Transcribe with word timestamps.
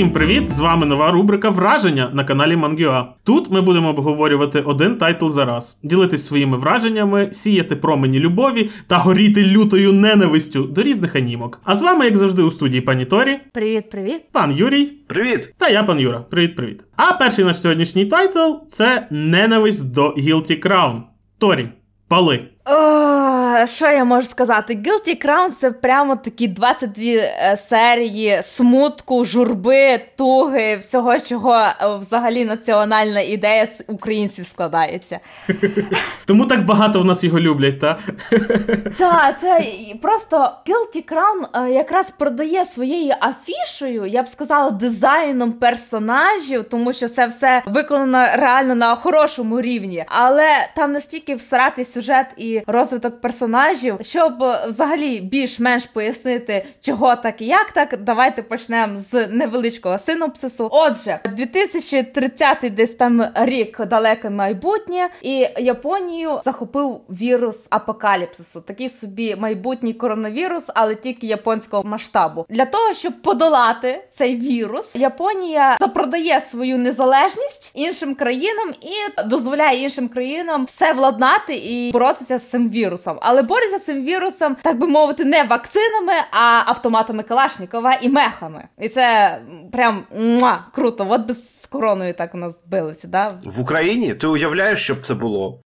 Усім 0.00 0.12
привіт! 0.12 0.48
З 0.48 0.58
вами 0.58 0.86
нова 0.86 1.10
рубрика 1.10 1.50
Враження 1.50 2.10
на 2.14 2.24
каналі 2.24 2.56
Мангюа. 2.56 3.04
Тут 3.24 3.50
ми 3.50 3.60
будемо 3.60 3.88
обговорювати 3.88 4.60
один 4.60 4.96
тайтл 4.96 5.28
за 5.28 5.44
раз, 5.44 5.78
ділитись 5.82 6.26
своїми 6.26 6.56
враженнями, 6.58 7.28
сіяти 7.32 7.76
промені 7.76 8.18
любові 8.20 8.70
та 8.86 8.96
горіти 8.96 9.46
лютою 9.46 9.92
ненавистю 9.92 10.62
до 10.62 10.82
різних 10.82 11.16
анімок. 11.16 11.60
А 11.64 11.76
з 11.76 11.82
вами, 11.82 12.04
як 12.04 12.16
завжди, 12.16 12.42
у 12.42 12.50
студії 12.50 12.80
пані 12.80 13.04
Торі, 13.04 13.38
Привіт, 13.52 13.90
привіт. 13.90 14.22
пан 14.32 14.52
Юрій 14.52 14.84
Привіт! 14.84 15.54
та 15.58 15.68
я, 15.68 15.82
пан 15.82 16.00
Юра. 16.00 16.18
Привіт, 16.30 16.56
привіт. 16.56 16.84
А 16.96 17.12
перший 17.12 17.44
наш 17.44 17.60
сьогоднішній 17.60 18.04
тайтл 18.04 18.52
це 18.70 19.06
ненависть 19.10 19.92
до 19.92 20.08
Guilty 20.08 20.66
Crown. 20.66 21.00
Торі, 21.38 21.68
пали. 22.08 22.40
О, 22.70 23.66
що 23.66 23.86
я 23.86 24.04
можу 24.04 24.26
сказати? 24.26 24.74
Guilty 24.74 25.26
Crown 25.26 25.50
це 25.50 25.70
прямо 25.70 26.16
такі 26.16 26.48
22 26.48 27.04
е, 27.04 27.56
серії 27.56 28.40
смутку, 28.42 29.24
журби, 29.24 30.00
туги, 30.16 30.76
всього, 30.76 31.20
чого 31.20 31.54
е, 31.54 31.74
взагалі 32.00 32.44
національна 32.44 33.20
ідея 33.20 33.66
з 33.66 33.84
українців 33.86 34.46
складається. 34.46 35.20
Тому 36.26 36.44
так 36.44 36.66
багато 36.66 37.00
в 37.00 37.04
нас 37.04 37.24
його 37.24 37.40
люблять, 37.40 37.80
та? 37.80 37.98
Так, 38.98 39.40
це 39.40 39.64
просто 40.02 40.36
Guilty 40.66 41.12
Crown 41.12 41.64
е, 41.66 41.70
якраз 41.70 42.10
продає 42.10 42.64
своєю 42.64 43.14
афішою, 43.20 44.06
я 44.06 44.22
б 44.22 44.28
сказала, 44.28 44.70
дизайном 44.70 45.52
персонажів, 45.52 46.64
тому 46.64 46.92
що 46.92 47.08
це 47.08 47.26
все 47.26 47.62
виконано 47.66 48.26
реально 48.34 48.74
на 48.74 48.94
хорошому 48.94 49.60
рівні. 49.60 50.04
Але 50.06 50.48
там 50.76 50.92
настільки 50.92 51.34
всратий 51.34 51.84
сюжет 51.84 52.26
і 52.36 52.59
розвиток 52.66 53.20
персонажів, 53.20 53.96
щоб 54.00 54.42
е, 54.42 54.64
взагалі 54.66 55.20
більш-менш 55.20 55.86
пояснити, 55.86 56.66
чого 56.80 57.16
так 57.16 57.42
і 57.42 57.46
як 57.46 57.72
так. 57.72 57.96
Давайте 58.02 58.42
почнемо 58.42 58.96
з 58.96 59.26
невеличкого 59.26 59.98
синопсису. 59.98 60.68
Отже, 60.72 61.20
2030 61.36 62.74
десь 62.74 62.94
там 62.94 63.26
рік 63.34 63.86
далеке 63.86 64.30
майбутнє, 64.30 65.10
і 65.22 65.46
Японію 65.58 66.40
захопив 66.44 67.00
вірус 67.08 67.66
апокаліпсису. 67.70 68.60
Такий 68.60 68.88
собі 68.88 69.36
майбутній 69.36 69.94
коронавірус, 69.94 70.64
але 70.74 70.94
тільки 70.94 71.26
японського 71.26 71.82
масштабу. 71.82 72.46
Для 72.48 72.64
того 72.64 72.94
щоб 72.94 73.22
подолати 73.22 74.04
цей 74.12 74.36
вірус, 74.36 74.90
Японія 74.94 75.76
запродає 75.80 76.40
свою 76.40 76.78
незалежність 76.78 77.70
іншим 77.74 78.14
країнам 78.14 78.68
і 78.80 79.22
дозволяє 79.28 79.82
іншим 79.82 80.08
країнам 80.08 80.64
все 80.64 80.92
владнати 80.92 81.54
і 81.54 81.92
боротися 81.92 82.38
з 82.38 82.49
цим 82.50 82.70
вірусом. 82.70 83.18
Але 83.22 83.42
борються 83.42 83.78
з 83.78 83.84
цим 83.84 84.04
вірусом, 84.04 84.56
так 84.62 84.78
би 84.78 84.86
мовити, 84.86 85.24
не 85.24 85.42
вакцинами, 85.44 86.12
а 86.30 86.62
автоматами 86.66 87.22
Калашнікова 87.22 87.92
і 88.02 88.08
мехами. 88.08 88.68
І 88.78 88.88
це 88.88 89.38
прям 89.72 90.04
муа, 90.18 90.58
круто. 90.74 91.06
От 91.10 91.26
би 91.26 91.34
з 91.34 91.66
короною 91.66 92.14
так 92.14 92.34
у 92.34 92.38
нас 92.38 92.58
билися, 92.66 93.08
да? 93.08 93.32
В 93.44 93.60
Україні 93.60 94.14
ти 94.14 94.26
уявляєш, 94.26 94.84
щоб 94.84 95.06
це 95.06 95.14
було? 95.14 95.60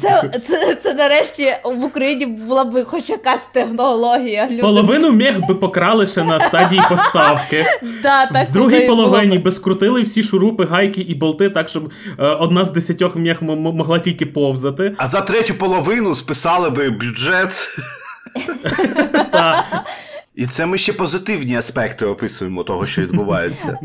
Це, 0.00 0.30
це, 0.46 0.74
це 0.74 0.94
нарешті 0.94 1.54
в 1.64 1.84
Україні 1.84 2.26
була 2.26 2.64
б 2.64 2.84
хоч 2.84 3.10
якась 3.10 3.40
технологія. 3.52 4.46
Люди... 4.50 4.62
Половину 4.62 5.12
мех 5.12 5.46
би 5.46 5.54
покрали 5.54 6.06
ще 6.06 6.24
на 6.24 6.40
стадії 6.40 6.82
поставки. 6.88 7.64
Да, 8.02 8.26
так 8.26 8.48
В 8.48 8.52
другій 8.52 8.86
половині 8.86 9.38
би 9.38 9.52
скрутили 9.52 10.02
всі 10.02 10.22
шурупи, 10.22 10.64
гайки 10.64 11.00
і 11.00 11.14
болти, 11.14 11.50
так 11.50 11.68
щоб 11.68 11.90
е, 12.18 12.26
одна 12.26 12.64
з 12.64 12.70
десятьох 12.70 13.16
м'ях 13.16 13.42
м- 13.42 13.50
м- 13.50 13.58
могла 13.76 13.98
тільки 13.98 14.26
повзати. 14.26 14.94
А 14.96 15.08
за 15.08 15.20
третю 15.20 15.54
половину 15.54 16.14
списали 16.14 16.70
би 16.70 16.90
бюджет. 16.90 17.50
І 20.36 20.46
це 20.46 20.66
ми 20.66 20.78
ще 20.78 20.92
позитивні 20.92 21.56
аспекти 21.56 22.04
описуємо 22.04 22.64
того, 22.64 22.86
що 22.86 23.02
відбувається. 23.02 23.78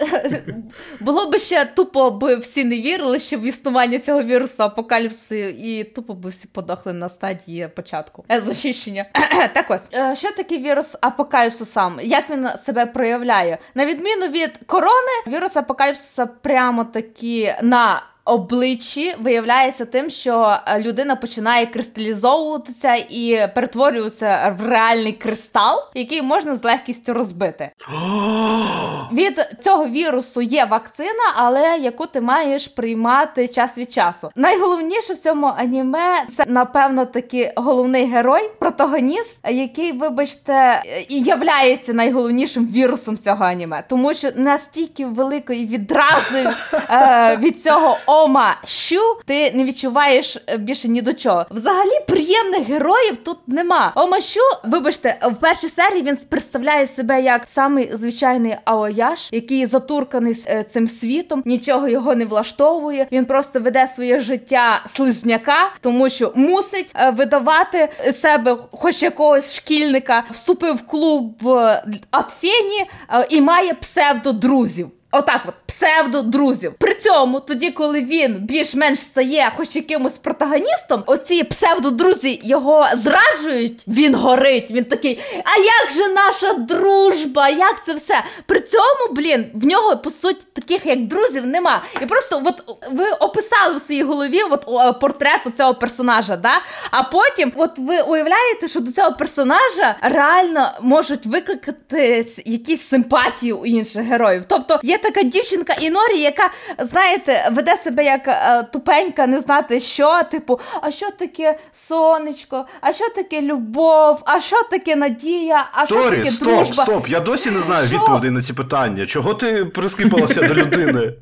Було 1.00 1.30
би 1.30 1.38
ще 1.38 1.64
тупо, 1.64 2.10
би 2.10 2.36
всі 2.36 2.64
не 2.64 2.80
вірили, 2.80 3.20
що 3.20 3.38
в 3.38 3.42
існування 3.42 3.98
цього 3.98 4.22
вірусу 4.22 4.62
апокаліпсису, 4.62 5.34
і 5.34 5.84
тупо 5.84 6.14
би 6.14 6.30
всі 6.30 6.48
подохли 6.48 6.92
на 6.92 7.08
стадії 7.08 7.68
початку 7.76 8.24
е, 8.32 8.40
зачищення. 8.40 9.06
так 9.54 9.70
ось, 9.70 9.82
е, 9.94 10.16
що 10.16 10.32
таке 10.32 10.58
вірус 10.58 10.96
апокаліпсису 11.00 11.66
сам? 11.66 12.00
Як 12.02 12.30
він 12.30 12.48
себе 12.64 12.86
проявляє? 12.86 13.58
На 13.74 13.86
відміну 13.86 14.28
від 14.28 14.60
корони, 14.66 15.12
вірус 15.28 15.56
апокаліпсиса 15.56 16.26
прямо 16.26 16.84
таки 16.84 17.56
на. 17.62 18.02
Обличчі 18.26 19.14
виявляється 19.20 19.84
тим, 19.84 20.10
що 20.10 20.56
е, 20.66 20.80
людина 20.80 21.16
починає 21.16 21.66
кристалізовуватися 21.66 22.94
і 22.94 23.48
перетворюється 23.54 24.56
в 24.58 24.68
реальний 24.68 25.12
кристал, 25.12 25.78
який 25.94 26.22
можна 26.22 26.56
з 26.56 26.64
легкістю 26.64 27.14
розбити. 27.14 27.70
Від 29.12 29.48
цього 29.60 29.86
вірусу 29.86 30.42
є 30.42 30.64
вакцина, 30.64 31.32
але 31.36 31.78
яку 31.78 32.06
ти 32.06 32.20
маєш 32.20 32.66
приймати 32.66 33.48
час 33.48 33.78
від 33.78 33.92
часу. 33.92 34.30
Найголовніше 34.36 35.12
в 35.12 35.18
цьому 35.18 35.52
аніме 35.56 36.24
це 36.30 36.44
напевно 36.46 37.06
таки 37.06 37.52
головний 37.56 38.06
герой, 38.06 38.50
протагоніст, 38.58 39.40
який, 39.48 39.92
вибачте, 39.92 40.82
і 41.08 41.20
являється 41.20 41.92
найголовнішим 41.92 42.66
вірусом 42.66 43.16
цього 43.16 43.44
аніме, 43.44 43.84
тому 43.88 44.14
що 44.14 44.28
настільки 44.36 45.06
великої 45.06 45.66
відрази 45.66 46.50
е, 46.90 47.36
від 47.36 47.62
цього 47.62 47.96
ома 48.14 48.56
щу 48.64 49.00
ти 49.26 49.52
не 49.52 49.64
відчуваєш 49.64 50.36
е, 50.46 50.56
більше 50.56 50.88
ні 50.88 51.02
до 51.02 51.12
чого. 51.12 51.46
Взагалі 51.50 52.00
приємних 52.08 52.68
героїв 52.68 53.16
тут 53.16 53.38
нема. 53.46 53.92
Ома 53.94 54.20
щу, 54.20 54.40
вибачте, 54.64 55.18
в 55.22 55.34
першій 55.34 55.68
серії 55.68 56.02
він 56.02 56.16
представляє 56.28 56.86
себе 56.86 57.22
як 57.22 57.48
самий 57.48 57.90
звичайний 57.92 58.56
аояш, 58.64 59.32
який 59.32 59.66
затурканий 59.66 60.44
е, 60.46 60.64
цим 60.64 60.88
світом, 60.88 61.42
нічого 61.46 61.88
його 61.88 62.14
не 62.14 62.24
влаштовує. 62.24 63.06
Він 63.12 63.24
просто 63.24 63.60
веде 63.60 63.88
своє 63.94 64.20
життя 64.20 64.80
слизняка, 64.88 65.70
тому 65.80 66.10
що 66.10 66.32
мусить 66.34 66.92
е, 66.96 67.10
видавати 67.10 67.88
себе 68.12 68.56
хоч 68.72 69.02
якогось 69.02 69.54
шкільника, 69.54 70.24
вступив 70.30 70.74
в 70.76 70.86
клуб 70.86 71.48
е, 71.48 71.84
Атфені 72.10 72.80
е, 73.10 73.26
і 73.30 73.40
має 73.40 73.74
псевдодрузів. 73.74 74.90
Отак, 75.14 75.40
от 75.46 75.54
псевдодрузів. 75.66 76.74
При 76.78 76.94
цьому, 76.94 77.40
тоді, 77.40 77.70
коли 77.70 78.00
він 78.00 78.34
більш-менш 78.34 78.98
стає 78.98 79.52
хоч 79.56 79.76
якимось 79.76 80.18
протагоністом, 80.18 81.02
оці 81.06 81.44
псевдодрузі 81.44 82.40
його 82.44 82.86
зраджують, 82.94 83.84
він 83.88 84.14
горить. 84.14 84.70
Він 84.70 84.84
такий, 84.84 85.20
а 85.32 85.58
як 85.58 85.90
же 85.94 86.08
наша 86.08 86.52
дружба? 86.54 87.48
Як 87.48 87.84
це 87.84 87.94
все? 87.94 88.14
При 88.46 88.60
цьому, 88.60 89.12
блін, 89.12 89.46
в 89.54 89.66
нього 89.66 89.96
по 89.96 90.10
суті 90.10 90.42
таких 90.52 90.86
як 90.86 91.06
друзів 91.06 91.46
нема. 91.46 91.82
І 92.02 92.06
просто 92.06 92.42
от 92.44 92.78
ви 92.92 93.10
описали 93.10 93.76
в 93.76 93.80
своїй 93.80 94.02
голові 94.02 94.40
от 94.50 95.00
портрет 95.00 95.40
цього 95.56 95.74
персонажа, 95.74 96.36
да? 96.36 96.54
А 96.90 97.02
потім, 97.02 97.52
от 97.56 97.78
ви 97.78 98.00
уявляєте, 98.00 98.68
що 98.68 98.80
до 98.80 98.92
цього 98.92 99.12
персонажа 99.12 99.96
реально 100.02 100.70
можуть 100.80 101.26
викликати 101.26 102.26
якісь 102.46 102.88
симпатії 102.88 103.52
у 103.52 103.66
інших 103.66 104.04
героїв. 104.04 104.44
Тобто 104.48 104.80
є 104.82 104.98
така 105.04 105.22
дівчинка 105.22 105.72
Інорі, 105.80 106.18
яка, 106.20 106.50
знаєте, 106.78 107.48
веде 107.52 107.76
себе 107.76 108.04
як 108.04 108.28
е, 108.28 108.62
тупенька, 108.72 109.26
не 109.26 109.40
знати 109.40 109.80
що, 109.80 110.22
типу, 110.30 110.60
а 110.82 110.90
що 110.90 111.10
таке 111.10 111.58
сонечко, 111.72 112.66
а 112.80 112.92
що 112.92 113.08
таке 113.08 113.42
любов, 113.42 114.22
а 114.26 114.40
що 114.40 114.56
таке 114.70 114.96
надія, 114.96 115.64
а 115.72 115.86
що 115.86 115.94
Торі, 115.94 116.16
таке 116.16 116.30
стоп, 116.30 116.48
дружба. 116.48 116.84
стоп, 116.84 117.08
я 117.08 117.20
досі 117.20 117.50
не 117.50 117.60
знаю 117.60 117.88
Що? 117.88 117.96
відповідей 117.96 118.30
на 118.30 118.42
ці 118.42 118.52
питання. 118.52 119.06
Чого 119.06 119.34
ти 119.34 119.64
прискипалася 119.64 120.42
до 120.42 120.54
людини? 120.54 121.12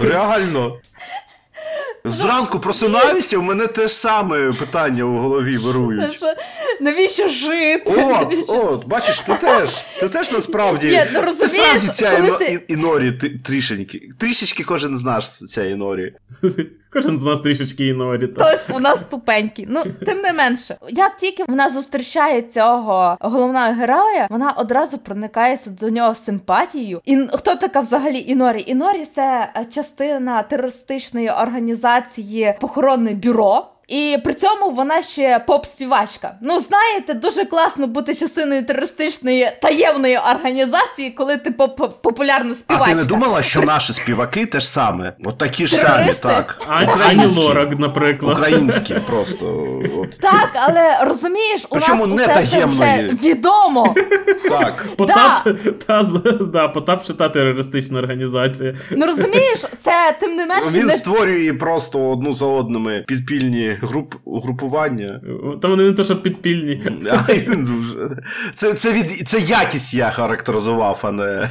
Реально. 0.00 0.76
Зранку 2.04 2.60
просинаюся, 2.60 3.38
у 3.38 3.42
мене 3.42 3.66
те 3.66 3.88
ж 3.88 3.94
саме 3.94 4.52
питання 4.52 5.04
у 5.04 5.16
голові 5.16 5.56
вирують. 5.56 6.12
Що, 6.12 6.34
навіщо 6.80 7.28
жити? 7.28 7.82
От, 7.86 7.96
Навіщо 7.96 8.44
от, 8.72 8.86
бачиш, 8.86 9.20
ти 9.20 9.34
теж. 9.34 9.70
Ти 10.00 10.08
теж 10.08 10.32
насправді. 10.32 10.86
Ні, 10.86 11.02
ну, 11.12 11.20
ти 11.20 11.26
розумієш, 11.26 11.82
справді 11.82 11.88
ця 11.92 12.10
коли 12.16 12.28
іно, 12.28 12.38
ти... 12.38 12.44
і- 12.68 12.72
інорі 12.72 13.12
ти- 13.12 13.38
трішечки. 13.38 14.08
Трішечки 14.18 14.64
кожен 14.64 14.96
з 14.96 15.02
нас 15.02 15.44
ця 15.48 15.64
інорі. 15.64 16.14
кожен 16.92 17.18
з 17.18 17.22
нас 17.22 17.40
трішечки 17.40 17.86
інорі. 17.86 18.26
Хтось 18.26 18.70
у 18.74 18.80
нас 18.80 19.00
тупенький. 19.10 19.66
Ну, 19.68 19.82
тим 20.06 20.18
не 20.18 20.32
менше. 20.32 20.76
Як 20.88 21.16
тільки 21.16 21.44
вона 21.48 21.70
зустрічає 21.70 22.42
цього 22.42 23.16
головного 23.20 23.72
героя, 23.72 24.26
вона 24.30 24.50
одразу 24.50 24.98
проникається 24.98 25.70
до 25.70 25.90
нього 25.90 26.14
симпатією. 26.14 27.00
І 27.04 27.16
хто 27.32 27.54
така 27.54 27.80
взагалі 27.80 28.18
Інорі? 28.18 28.64
Інорі 28.66 29.04
це 29.04 29.52
е, 29.56 29.64
частина 29.64 30.42
терористичної 30.42 31.30
організації 31.30 32.54
похоронне 32.60 33.14
бюро. 33.14 33.71
І 33.88 34.18
при 34.24 34.34
цьому 34.34 34.70
вона 34.70 35.02
ще 35.02 35.44
поп-співачка. 35.46 36.30
Ну, 36.40 36.60
знаєте, 36.60 37.14
дуже 37.14 37.44
класно 37.44 37.86
бути 37.86 38.14
частиною 38.14 38.64
терористичної 38.64 39.50
таємної 39.62 40.18
організації, 40.18 41.10
коли 41.10 41.36
ти 41.36 41.50
поп-популярна 41.50 42.54
співачка. 42.54 42.86
А 42.86 42.88
ти 42.88 42.94
не 42.94 43.04
думала, 43.04 43.42
що 43.42 43.60
наші 43.60 43.92
співаки 43.92 44.46
теж 44.46 44.68
саме? 44.68 45.12
От 45.24 45.38
такі 45.38 45.66
ж 45.66 45.76
самі, 45.76 46.12
так. 46.20 46.66
Ані 47.08 47.26
Лорак, 47.26 47.78
наприклад. 47.78 48.38
Українські 48.38 48.94
просто. 48.94 49.78
От. 49.98 50.18
Так, 50.20 50.50
але 50.54 50.98
розумієш, 51.04 51.64
у 51.70 51.74
Причому 51.74 52.06
нас 52.06 52.16
не 52.16 52.24
усе 52.24 52.46
це 52.50 52.66
вже 52.66 53.10
відомо. 53.22 53.94
Так. 54.48 54.86
Потап, 54.96 55.48
та, 55.86 56.02
да, 56.52 56.68
Потап 56.68 57.04
ще 57.04 57.14
та 57.14 57.28
терористична 57.28 57.98
організація. 57.98 58.74
Ну 58.90 59.06
розумієш, 59.06 59.64
це 59.80 60.16
тим 60.20 60.36
не 60.36 60.46
менше. 60.46 60.70
Він 60.72 60.90
створює 60.90 61.54
просто 61.54 62.10
одну 62.10 62.32
за 62.32 62.46
одними 62.46 63.04
підпільні 63.06 63.71
груп, 63.82 64.14
угрупування. 64.24 65.20
Та 65.62 65.68
вони 65.68 65.84
не 65.84 65.92
то, 65.92 66.04
що 66.04 66.22
підпільні. 66.22 66.82
Це 68.54 68.74
це, 68.74 68.92
від, 68.92 69.28
це 69.28 69.38
якість 69.38 69.94
я 69.94 70.10
характеризував, 70.10 71.00
а 71.02 71.12
не. 71.12 71.50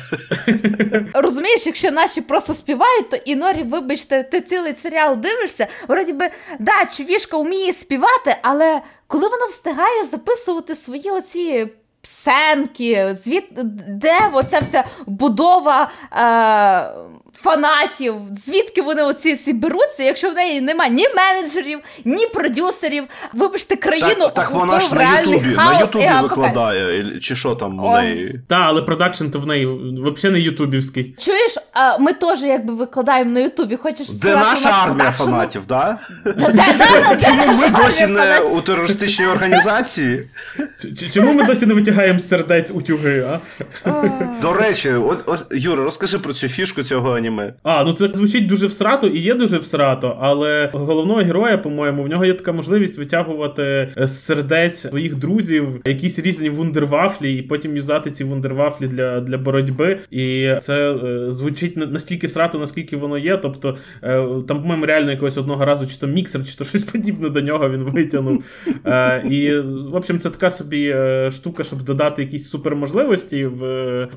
Розумієш, 1.14 1.66
якщо 1.66 1.92
наші 1.92 2.22
просто 2.22 2.54
співають, 2.54 3.10
то 3.10 3.18
і 3.26 3.36
Норі, 3.36 3.64
вибачте, 3.64 4.24
ти 4.24 4.42
цілий 4.42 4.74
серіал 4.74 5.18
дивишся, 5.18 5.68
вроді 5.88 6.14
би, 6.14 6.30
да, 6.60 6.86
чувішка 6.86 7.38
вміє 7.38 7.74
співати, 7.74 8.36
але 8.42 8.82
коли 9.08 9.24
вона 9.24 9.46
встигає 9.46 10.06
записувати 10.12 10.76
свої 10.76 11.12
оці 11.12 11.68
псенки, 12.02 13.18
звід... 13.24 13.44
де 13.88 14.18
оця 14.34 14.60
вся 14.60 14.84
будова 15.06 15.92
е... 16.14 17.12
фанатів, 17.44 18.16
звідки 18.46 18.82
вони 18.82 19.04
оці 19.04 19.34
всі 19.34 19.54
беруться, 19.54 20.04
якщо 20.04 20.30
в 20.30 20.34
неї 20.34 20.62
немає 20.62 20.92
ні 20.92 21.06
менеджерів, 21.16 21.80
ні 22.06 22.28
продюсерів. 22.34 23.04
Вибачте, 23.34 23.76
країну 23.76 24.16
Так, 24.20 24.34
так 24.34 24.52
вона 24.52 24.80
ж 24.80 24.96
на 24.96 25.20
Ютубі 25.20 25.56
на 25.56 25.80
Ютубі 25.80 26.10
викладає, 26.22 27.20
чи 27.20 27.36
що 27.36 27.56
там 27.56 27.80
у 27.80 27.94
неї. 27.94 28.42
Так, 28.48 28.62
але 28.64 28.82
продакшн 28.82 29.26
то 29.26 29.40
в 29.40 29.48
неї 29.48 29.66
взагалі 29.66 30.34
не 30.34 30.40
ютубівський. 30.40 31.16
Чуєш, 31.20 31.58
а 31.74 31.98
ми 31.98 32.14
теж 32.14 32.42
якби 32.42 32.74
викладаємо 32.74 33.32
на 33.32 33.40
Ютубі. 33.40 33.76
Хочеш 33.76 34.10
Де 34.10 34.36
наша 34.36 34.70
армія 34.84 35.12
фанатів, 35.12 35.66
так? 35.66 35.98
Чому 37.26 37.54
ми 37.62 37.70
досі 37.84 38.08
не 38.08 38.40
у 38.40 38.62
терористичній 38.62 39.28
організації? 39.28 40.28
Чому 41.14 41.34
ми 41.34 41.44
досі 41.44 41.66
не 41.66 41.74
витягаємо 41.74 42.20
сердець 42.20 42.72
утюги, 42.74 43.26
а? 43.30 43.40
До 44.42 44.54
речі, 44.54 44.92
от, 44.92 45.46
Юра, 45.52 45.84
розкажи 45.84 46.20
про 46.20 46.34
цю 46.34 46.48
фішку 46.48 46.84
цього 46.84 47.20
аніме. 47.32 47.54
А, 47.64 47.84
ну 47.84 47.94
це 47.94 48.10
звучить 48.14 48.48
дуже 48.48 48.68
всрато 48.68 49.08
і 49.08 49.20
є 49.20 49.34
дуже 49.34 49.58
всрато, 49.58 50.18
але 50.20 50.70
головного 50.74 51.20
героя, 51.20 51.58
по-моєму, 51.58 52.04
в 52.04 52.08
нього 52.08 52.26
є 52.26 52.34
така 52.34 52.52
можливість 52.52 52.98
витягувати 52.98 53.90
з 53.98 54.12
сердець 54.12 54.80
своїх 54.80 55.16
друзів 55.16 55.82
якісь 55.86 56.20
різні 56.20 56.50
вундервафлі, 56.50 57.34
і 57.34 57.42
потім 57.42 57.78
юзати 57.78 58.12
ці 58.12 58.24
вундервафлі 58.24 58.88
для 58.88 59.20
для 59.20 59.38
боротьби. 59.38 60.00
І 60.12 60.52
це 60.62 60.94
е, 60.94 61.32
звучить 61.32 61.78
настільки 61.92 62.28
всрато, 62.28 62.60
наскільки 62.60 62.98
воно 62.98 63.18
є. 63.18 63.38
Тобто 63.38 63.78
е, 64.04 64.28
там, 64.48 64.62
по-моєму, 64.62 64.86
реально 64.86 65.12
якогось 65.12 65.38
одного 65.38 65.66
разу, 65.66 65.88
чи 65.88 65.98
то 65.98 66.08
міксер, 66.08 66.46
чи 66.46 66.56
то 66.56 66.64
щось 66.72 66.84
подібне 66.84 67.30
до 67.30 67.42
нього 67.42 67.70
він 67.70 67.84
витягнув. 67.84 68.44
Е, 68.86 69.24
і, 69.30 69.60
в 69.92 69.96
общем, 69.96 70.20
це 70.20 70.30
така 70.30 70.52
собі 70.52 70.94
е, 70.96 71.32
штука, 71.32 71.64
щоб 71.64 71.82
додати 71.82 72.22
якісь 72.22 72.50
суперможливості 72.50 73.46
в 73.46 73.62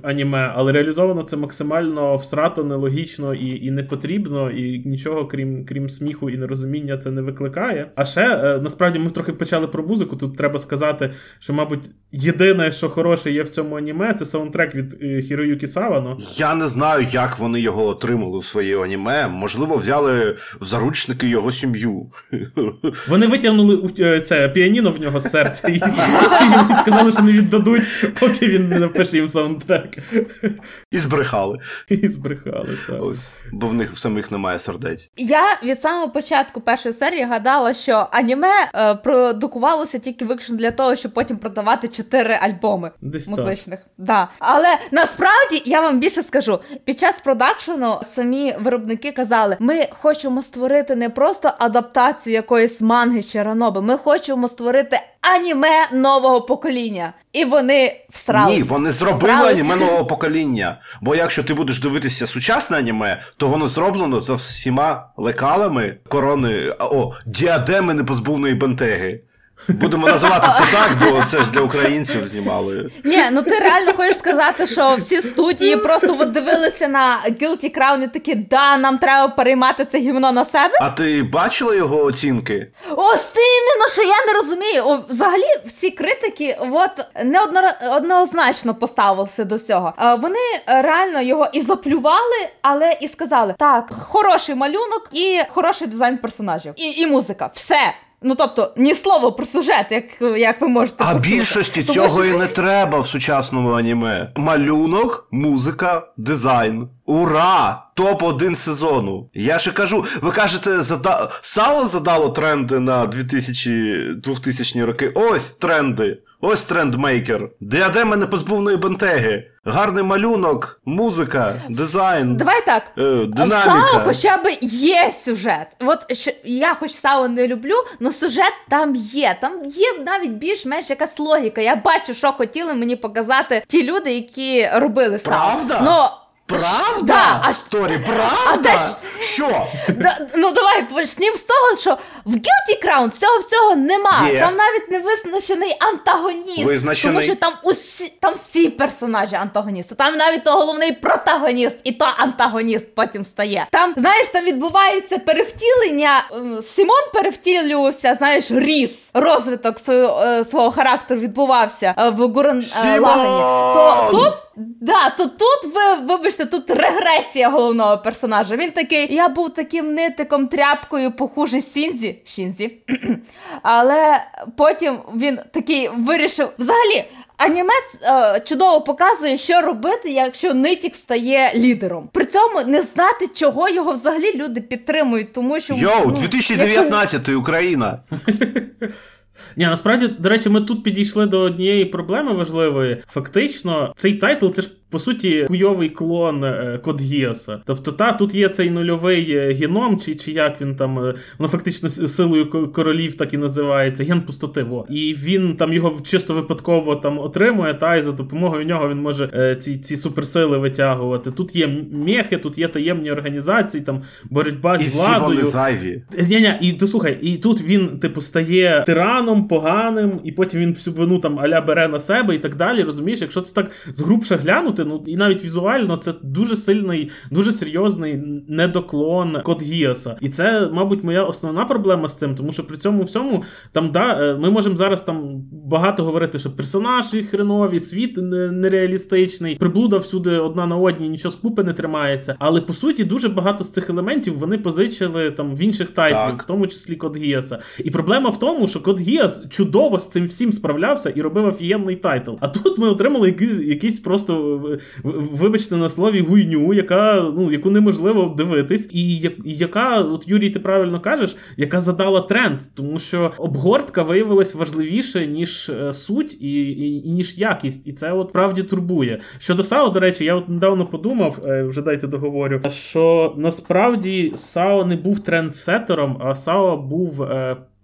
аніме, 0.03 0.53
але 0.55 0.73
реалізовано 0.73 1.23
це 1.23 1.37
максимально 1.37 2.17
всрато, 2.17 2.65
нелогічно 2.65 3.04
і 3.35 3.65
і 3.65 3.71
не 3.71 3.83
потрібно, 3.83 4.51
і 4.51 4.83
нічого, 4.85 5.27
крім 5.27 5.65
крім 5.65 5.89
сміху 5.89 6.31
і 6.31 6.39
нерозуміння, 6.39 6.97
це 6.97 7.11
не 7.11 7.23
викликає. 7.23 7.91
А 7.95 8.05
ще 8.05 8.21
е, 8.21 8.59
насправді 8.63 8.99
ми 8.99 9.11
трохи 9.11 9.33
почали 9.33 9.67
про 9.67 9.83
музику. 9.83 10.17
Тут 10.17 10.37
треба 10.37 10.59
сказати, 10.59 11.11
що, 11.39 11.53
мабуть, 11.53 11.91
єдине, 12.13 12.73
що 12.73 12.89
хороше 12.89 13.33
є 13.33 13.43
в 13.43 13.49
цьому 13.49 13.77
аніме, 13.77 14.15
це 14.15 14.27
саундтрек 14.27 14.75
від 14.75 15.03
е, 15.03 15.23
Хіроюкі 15.23 15.67
Савано. 15.67 16.19
Я 16.37 16.55
не 16.55 16.69
знаю, 16.69 17.07
як 17.11 17.39
вони 17.39 17.61
його 17.61 17.87
отримали 17.87 18.39
в 18.39 18.45
своє 18.45 18.83
аніме. 18.83 19.29
Можливо, 19.29 19.77
взяли 19.77 20.37
в 20.61 20.65
заручники 20.65 21.29
його 21.29 21.53
сім'ю. 21.53 22.11
Вони 23.09 23.27
витягнули 23.27 23.91
е, 23.99 24.21
це 24.21 24.49
піаніно 24.49 24.91
в 24.91 25.01
нього 25.01 25.21
з 25.21 25.31
серця 25.31 25.69
і 25.69 25.79
сказали, 26.81 27.13
що 27.13 27.23
не 27.23 27.33
віддадуть, 27.33 27.85
поки 28.21 28.49
він 28.49 28.69
не 28.69 28.79
напише 28.79 29.17
їм 29.17 29.29
саундтрек. 29.29 29.99
І 30.91 30.99
збрехали. 30.99 31.59
І 31.89 32.09
збрехали, 32.09 32.69
так. 32.87 32.94
Ось, 33.01 33.29
Бо 33.53 33.67
в 33.67 33.75
них 33.75 33.93
в 33.93 33.99
самих 33.99 34.31
немає 34.31 34.59
сердець. 34.59 35.11
Я 35.17 35.43
від 35.63 35.81
самого 35.81 36.09
початку 36.11 36.61
першої 36.61 36.95
серії 36.95 37.25
гадала, 37.25 37.75
що 37.75 38.07
аніме 38.11 38.71
е, 38.75 38.95
продукувалося 38.95 39.99
тільки 39.99 40.25
виключно 40.25 40.57
для 40.57 40.71
того, 40.71 40.97
щоб 40.97 41.13
потім 41.13 41.37
продавати 41.37 41.89
чотири 41.89 42.35
альбоми 42.35 42.91
Десь 43.01 43.29
музичних. 43.29 43.81
Да. 43.99 44.29
Але 44.39 44.79
насправді 44.91 45.63
я 45.65 45.81
вам 45.81 46.01
більше 46.01 46.23
скажу: 46.23 46.61
під 46.85 47.01
час 47.01 47.21
продакшену 47.25 48.01
самі 48.15 48.57
виробники 48.61 49.13
казали: 49.13 49.57
ми 49.61 49.89
хочемо 49.91 50.43
створити 50.43 50.97
не 50.97 51.11
просто 51.11 51.51
адаптацію 51.59 52.35
якоїсь 52.35 52.81
манги 52.81 53.23
чи 53.23 53.43
раноби, 53.43 53.83
ми 53.83 53.97
хочемо 53.97 54.49
створити 54.49 55.01
аніме 55.35 55.89
нового 55.93 56.41
покоління. 56.43 57.13
І 57.33 57.45
вони 57.45 58.01
всрали. 58.11 58.57
Ні, 58.57 58.63
вони 58.63 58.93
зробили 58.93 59.19
Всралися. 59.33 59.51
аніме 59.61 59.77
нового 59.77 60.05
покоління. 60.07 60.77
Бо 61.01 61.15
якщо 61.15 61.43
ти 61.45 61.55
будеш 61.55 61.81
дивитися 61.81 62.27
сучасне 62.27 62.77
аніме, 62.79 63.23
то 63.37 63.47
воно 63.47 63.69
зроблено 63.69 64.21
за 64.21 64.35
всіма 64.35 65.09
лекалами 65.17 65.97
корони, 66.09 66.75
о, 66.81 67.13
діадеми 67.27 67.95
непозбувної 67.95 68.55
бентеги. 68.55 69.21
Будемо 69.69 70.09
називати 70.09 70.47
це 70.59 70.65
так, 70.73 70.91
бо 71.01 71.25
це 71.27 71.43
ж 71.43 71.51
для 71.51 71.61
українців 71.61 72.29
знімали. 72.29 72.91
Ні, 73.05 73.25
ну 73.33 73.43
ти 73.43 73.59
реально 73.59 73.93
хочеш 73.93 74.19
сказати, 74.19 74.67
що 74.67 74.97
всі 74.99 75.23
студії 75.23 75.77
просто 75.77 76.25
дивилися 76.25 76.89
на 76.89 77.19
Guilty 77.29 77.79
Crown 77.79 78.05
і 78.05 78.09
такі, 78.09 78.35
да, 78.35 78.77
нам 78.77 78.99
треба 78.99 79.29
переймати 79.29 79.85
це 79.85 79.99
гівно 79.99 80.33
на 80.33 80.45
себе. 80.45 80.79
А 80.81 80.91
ти 80.91 81.23
бачила 81.23 81.75
його 81.75 82.03
оцінки? 82.03 82.67
Ось 82.97 83.25
ти 83.25 83.41
іменно, 83.41 83.89
що 83.93 84.03
я 84.03 84.27
не 84.27 84.33
розумію. 84.33 84.83
О, 84.87 85.01
взагалі, 85.09 85.43
всі 85.67 85.91
критики 85.91 86.59
от 86.61 86.91
неоднозначно 87.83 88.75
поставилися 88.75 89.45
до 89.45 89.59
цього. 89.59 89.93
Вони 90.19 90.39
реально 90.67 91.21
його 91.21 91.49
і 91.53 91.61
заплювали, 91.61 92.49
але 92.63 92.97
і 93.01 93.09
сказали: 93.09 93.55
так, 93.59 93.93
хороший 94.03 94.55
малюнок 94.55 95.09
і 95.13 95.41
хороший 95.49 95.89
дизайн 95.89 96.19
персонажів, 96.19 96.73
і, 96.77 96.91
і 96.91 97.07
музика. 97.07 97.51
Все. 97.55 97.95
Ну 98.27 98.35
тобто, 98.35 98.73
ні 98.77 98.95
слова 98.95 99.31
про 99.31 99.47
сюжет, 99.47 99.87
як 99.91 100.05
як 100.39 100.61
ви 100.61 100.69
можете 100.69 101.05
А 101.05 101.13
почути. 101.15 101.29
більшості 101.37 101.83
Тому 101.83 101.95
цього 101.95 102.25
що... 102.25 102.35
і 102.35 102.39
не 102.39 102.47
треба 102.47 103.01
в 103.01 103.07
сучасному 103.07 103.71
аніме. 103.73 104.33
Малюнок, 104.37 105.29
музика, 105.31 106.03
дизайн. 106.17 106.89
Ура! 107.07 107.81
Топ-1 107.97 108.55
сезону. 108.55 109.31
Я 109.35 109.59
ще 109.59 109.71
кажу, 109.71 110.05
ви 110.23 110.31
кажете, 110.31 110.83
зада... 110.83 111.31
сало 111.41 111.87
задало 111.87 112.29
тренди 112.29 112.79
на 112.79 113.07
2000 113.07 114.15
2000 114.25 114.85
роки. 114.85 115.13
Ось 115.15 115.51
тренди. 115.51 116.19
Ось 116.47 116.65
трендмейкер. 116.65 117.49
Діадема 117.61 118.17
непозбувної 118.17 118.77
бентеги. 118.77 119.51
Гарний 119.65 120.05
малюнок, 120.05 120.81
музика, 120.85 121.55
дизайн. 121.69 122.37
Давай 122.37 122.67
так. 122.67 122.83
Е, 122.99 123.27
динаміка. 123.27 123.57
В 123.59 123.91
Сао 123.91 124.01
хоча 124.05 124.37
б 124.37 124.59
є 124.63 125.13
сюжет. 125.25 125.67
От 125.81 126.17
що, 126.17 126.31
я 126.45 126.75
хоч 126.75 126.93
Сао 126.93 127.29
не 127.29 127.49
люблю, 127.49 127.75
але 128.01 128.13
сюжет 128.13 128.53
там 128.69 128.95
є. 128.95 129.39
Там 129.41 129.53
є 129.65 129.87
навіть 130.07 130.31
більш-менш 130.31 130.91
якась 130.91 131.19
логіка. 131.19 131.61
Я 131.61 131.77
бачу, 131.77 132.15
що 132.15 132.33
хотіли 132.33 132.75
мені 132.75 132.97
показати 132.97 133.63
ті 133.69 133.83
люди, 133.83 134.13
які 134.15 134.69
робили 134.75 135.19
Сао. 135.19 135.33
Правда? 135.33 135.81
Но 135.81 136.24
Правда? 136.47 137.03
Да, 137.03 137.41
а 137.43 137.53
Торі, 137.69 137.99
правда? 138.07 138.71
А 138.75 138.77
ж... 138.77 138.85
Що? 139.21 139.67
Да, 139.89 140.27
ну 140.35 140.51
давай 140.51 140.83
почнемо 140.83 141.37
з 141.37 141.43
того, 141.43 141.77
що 141.81 141.99
в 142.25 142.35
Guilty 142.35 142.85
Crown 142.85 143.11
цього 143.11 143.39
всього 143.39 143.77
нема. 143.77 144.29
Є. 144.33 144.41
Там 144.41 144.57
навіть 144.57 144.91
не 144.91 144.99
визначений 144.99 145.77
антагоніст. 145.81 146.65
Визначений. 146.65 147.17
Тому 147.17 147.27
що 147.27 147.35
там 147.35 147.53
усі 147.63 148.13
там 148.21 148.35
всі 148.35 148.69
персонажі 148.69 149.37
антагоністи. 149.37 149.95
Там 149.95 150.17
навіть 150.17 150.45
то 150.45 150.51
головний 150.53 150.93
протагоніст, 150.93 151.77
і 151.85 151.93
то 151.93 152.07
антагоніст 152.19 152.95
потім 152.95 153.25
стає. 153.25 153.67
Там, 153.71 153.95
знаєш, 153.97 154.29
там 154.29 154.45
відбувається 154.45 155.19
перевтілення. 155.19 156.25
Симон 156.63 157.03
перевтілювався, 157.15 158.15
знаєш, 158.15 158.51
ріс, 158.51 159.09
розвиток 159.15 159.79
свого, 159.79 160.23
е, 160.25 160.45
свого 160.45 160.71
характеру 160.71 161.21
відбувався 161.21 161.95
е, 161.99 162.11
в 162.11 162.17
Гурен 162.17 162.65
Лагані. 163.01 163.41
То 163.75 164.09
тут. 164.11 164.33
Да, 164.57 165.11
то 165.11 165.27
тут 165.27 165.75
ви 165.75 166.07
вибачте, 166.07 166.47
тут 166.47 166.71
регресія 166.71 167.51
головного 167.51 167.99
персонажа. 167.99 168.57
Він 168.57 168.71
такий, 168.71 169.15
я 169.15 169.29
був 169.29 169.55
таким 169.55 169.95
нитиком, 169.95 170.49
тряпкою, 170.49 171.13
похуже 171.13 171.61
Сінзі. 171.61 172.19
Шінзі. 172.25 172.77
Але 173.63 174.25
потім 174.57 174.99
він 175.17 175.39
такий 175.53 175.89
вирішив. 175.89 176.49
Взагалі, 176.59 177.05
аніме 177.37 177.73
е, 178.03 178.41
чудово 178.41 178.81
показує, 178.81 179.39
що 179.39 179.61
робити, 179.61 180.11
якщо 180.11 180.55
нитік 180.55 180.97
стає 180.97 181.53
лідером. 181.55 182.09
При 182.13 182.27
цьому 182.27 182.63
не 182.67 182.83
знати, 182.83 183.29
чого 183.35 183.69
його 183.69 183.93
взагалі 183.93 184.35
люди 184.35 184.61
підтримують, 184.61 185.33
тому 185.33 185.61
що 185.61 185.75
Йоу, 185.75 186.03
ну, 186.05 186.11
2019 186.11 187.15
якщо... 187.15 187.41
Україна. 187.41 187.99
Ні, 189.57 189.65
насправді, 189.65 190.09
до 190.09 190.29
речі, 190.29 190.49
ми 190.49 190.61
тут 190.61 190.83
підійшли 190.83 191.27
до 191.27 191.41
однієї 191.41 191.85
проблеми 191.85 192.33
важливої. 192.33 193.03
Фактично, 193.09 193.95
цей 193.97 194.15
тайтл 194.15 194.49
це 194.49 194.63
ж 194.63 194.71
по 194.95 194.99
суті 195.01 195.45
хуйовий 195.49 195.89
клон 195.89 196.45
е, 196.45 196.79
Код 196.83 197.01
Гіаса. 197.01 197.61
Тобто, 197.65 197.93
та 197.93 198.13
тут 198.13 198.35
є 198.35 198.49
цей 198.49 198.71
нульовий 198.71 199.33
е, 199.33 199.53
геном, 199.53 200.01
чи 200.01 200.15
чи 200.15 200.33
як 200.33 200.61
він 200.61 200.77
там, 200.77 200.99
е, 200.99 201.15
воно 201.39 201.49
фактично 201.49 201.91
силою 201.91 202.73
королів 202.73 203.15
так 203.15 203.35
і 203.35 203.39
називається, 203.39 204.05
ген 204.05 204.21
пустоти. 204.21 204.63
Во. 204.63 204.87
І 204.91 205.15
він 205.15 205.57
там 205.57 205.73
його 205.73 206.01
чисто 206.05 206.35
випадково 206.35 206.97
там 206.97 207.19
отримує, 207.19 207.75
та 207.75 207.97
і 207.97 208.03
за 208.03 208.13
допомогою 208.13 208.67
нього 208.67 208.89
він 208.89 208.99
може 208.99 209.57
ці 209.61 209.79
ці 209.79 209.97
суперсили 209.97 210.59
витягувати. 210.59 211.31
Тут 211.31 211.57
є 211.57 211.85
мехи, 211.93 212.37
тут 212.37 212.59
є 212.59 212.69
таємні 212.69 213.11
організації, 213.11 213.85
там 213.85 214.03
боротьба 214.31 214.79
з 214.79 214.83
і 214.83 214.99
владою. 214.99 215.19
Всі 215.19 215.25
вони 215.25 215.43
зайві. 215.43 216.03
Ні-ні, 216.29 216.53
і 216.61 216.73
то 216.73 216.87
слухай, 216.87 217.19
і 217.23 217.37
тут 217.37 217.63
він, 217.63 217.99
типу, 217.99 218.21
стає 218.21 218.85
тираном, 218.87 219.49
поганим, 219.49 220.21
і 220.25 220.33
потім 220.33 220.61
він 220.61 220.73
всю 220.73 220.97
вину 220.97 221.19
там 221.19 221.39
аля 221.39 221.61
бере 221.61 221.89
на 221.89 222.01
себе 222.01 222.35
і 222.35 222.39
так 222.39 222.55
далі. 222.57 222.83
Розумієш, 222.83 223.21
якщо 223.21 223.41
це 223.41 223.55
так 223.55 223.71
згрубше 223.93 224.37
глянути 224.37 224.84
ну 224.85 225.03
і 225.07 225.17
навіть 225.17 225.45
візуально 225.45 225.97
це 225.97 226.13
дуже 226.23 226.57
сильний, 226.57 227.11
дуже 227.31 227.53
серйозний 227.53 228.23
недоклон 228.49 229.39
Код 229.43 229.63
Гіаса. 229.63 230.17
І 230.21 230.29
це, 230.29 230.69
мабуть, 230.73 231.05
моя 231.05 231.25
основна 231.25 231.65
проблема 231.65 232.09
з 232.09 232.19
цим, 232.19 232.35
тому 232.35 232.53
що 232.53 232.67
при 232.67 232.77
цьому 232.77 233.03
всьому 233.03 233.43
там 233.73 233.91
да, 233.91 234.31
е, 234.31 234.35
ми 234.35 234.51
можемо 234.51 234.77
зараз 234.77 235.03
там 235.03 235.45
багато 235.53 236.05
говорити, 236.05 236.39
що 236.39 236.57
персонажі 236.57 237.23
хренові, 237.23 237.81
світ 237.81 238.17
нереалістичний, 238.53 239.57
приблуда 239.57 239.97
всюди 239.99 240.31
одна 240.31 240.67
на 240.67 240.77
одній, 240.77 241.09
нічого 241.09 241.33
з 241.33 241.37
купи 241.37 241.65
не 241.65 241.73
тримається. 241.73 242.37
Але 242.39 242.61
по 242.61 242.75
суті, 242.75 243.05
дуже 243.05 243.29
багато 243.29 243.65
з 243.65 243.73
цих 243.73 243.91
елементів 243.91 244.39
вони 244.39 244.59
позичили 244.59 245.31
там 245.31 245.55
в 245.55 245.63
інших 245.63 245.91
тайтлах, 245.91 246.43
в 246.43 246.47
тому 246.47 246.67
числі 246.67 246.97
Код 246.97 247.17
Гіаса. 247.17 247.59
І 247.85 247.91
проблема 247.91 248.31
в 248.31 248.39
тому, 248.39 248.67
що 248.67 248.81
Код 248.81 249.01
Гіас 249.01 249.49
чудово 249.49 249.99
з 249.99 250.09
цим 250.09 250.27
всім 250.27 250.53
справлявся 250.53 251.11
і 251.11 251.23
робив 251.23 251.47
офігєнний 251.47 251.97
тайтл. 251.97 252.33
А 252.41 252.49
тут 252.49 252.79
ми 252.79 252.89
отримали 252.89 253.29
якийсь, 253.29 253.61
якийсь 253.61 254.01
просто 254.01 254.64
вибачте 255.05 255.77
на 255.77 255.89
слові, 255.89 256.21
хуйню, 256.21 256.75
яка 256.75 257.33
ну 257.37 257.53
яку 257.53 257.71
неможливо 257.71 258.35
дивитись, 258.39 258.89
і 258.93 259.31
яка, 259.45 260.01
от 260.01 260.29
Юрій, 260.29 260.51
ти 260.51 260.61
правильно 260.61 261.01
кажеш, 261.01 261.37
яка 261.57 261.81
задала 261.81 262.21
тренд, 262.21 262.61
тому 262.75 262.99
що 262.99 263.33
обгортка 263.39 264.03
виявилась 264.03 264.55
важливіше, 264.55 265.27
ніж 265.27 265.69
е, 265.69 265.93
суть 265.93 266.37
і, 266.41 266.63
і, 266.63 267.09
і 267.09 267.11
ніж 267.11 267.39
якість, 267.39 267.87
і 267.87 267.93
це 267.93 268.13
от 268.13 268.33
правді 268.33 268.63
турбує. 268.63 269.21
Щодо 269.39 269.65
САО, 269.65 269.89
до 269.89 270.01
речі, 270.01 270.25
я 270.25 270.35
от 270.35 270.49
недавно 270.49 270.87
подумав, 270.87 271.39
е, 271.47 271.63
вже 271.63 271.83
дайте 271.83 272.07
договорю, 272.07 272.61
що 272.69 273.35
насправді 273.37 274.33
САО 274.37 274.85
не 274.85 274.97
був 274.97 275.21
трендсетером, 275.21 276.19
а 276.21 276.35
САО 276.35 276.77
був. 276.77 277.27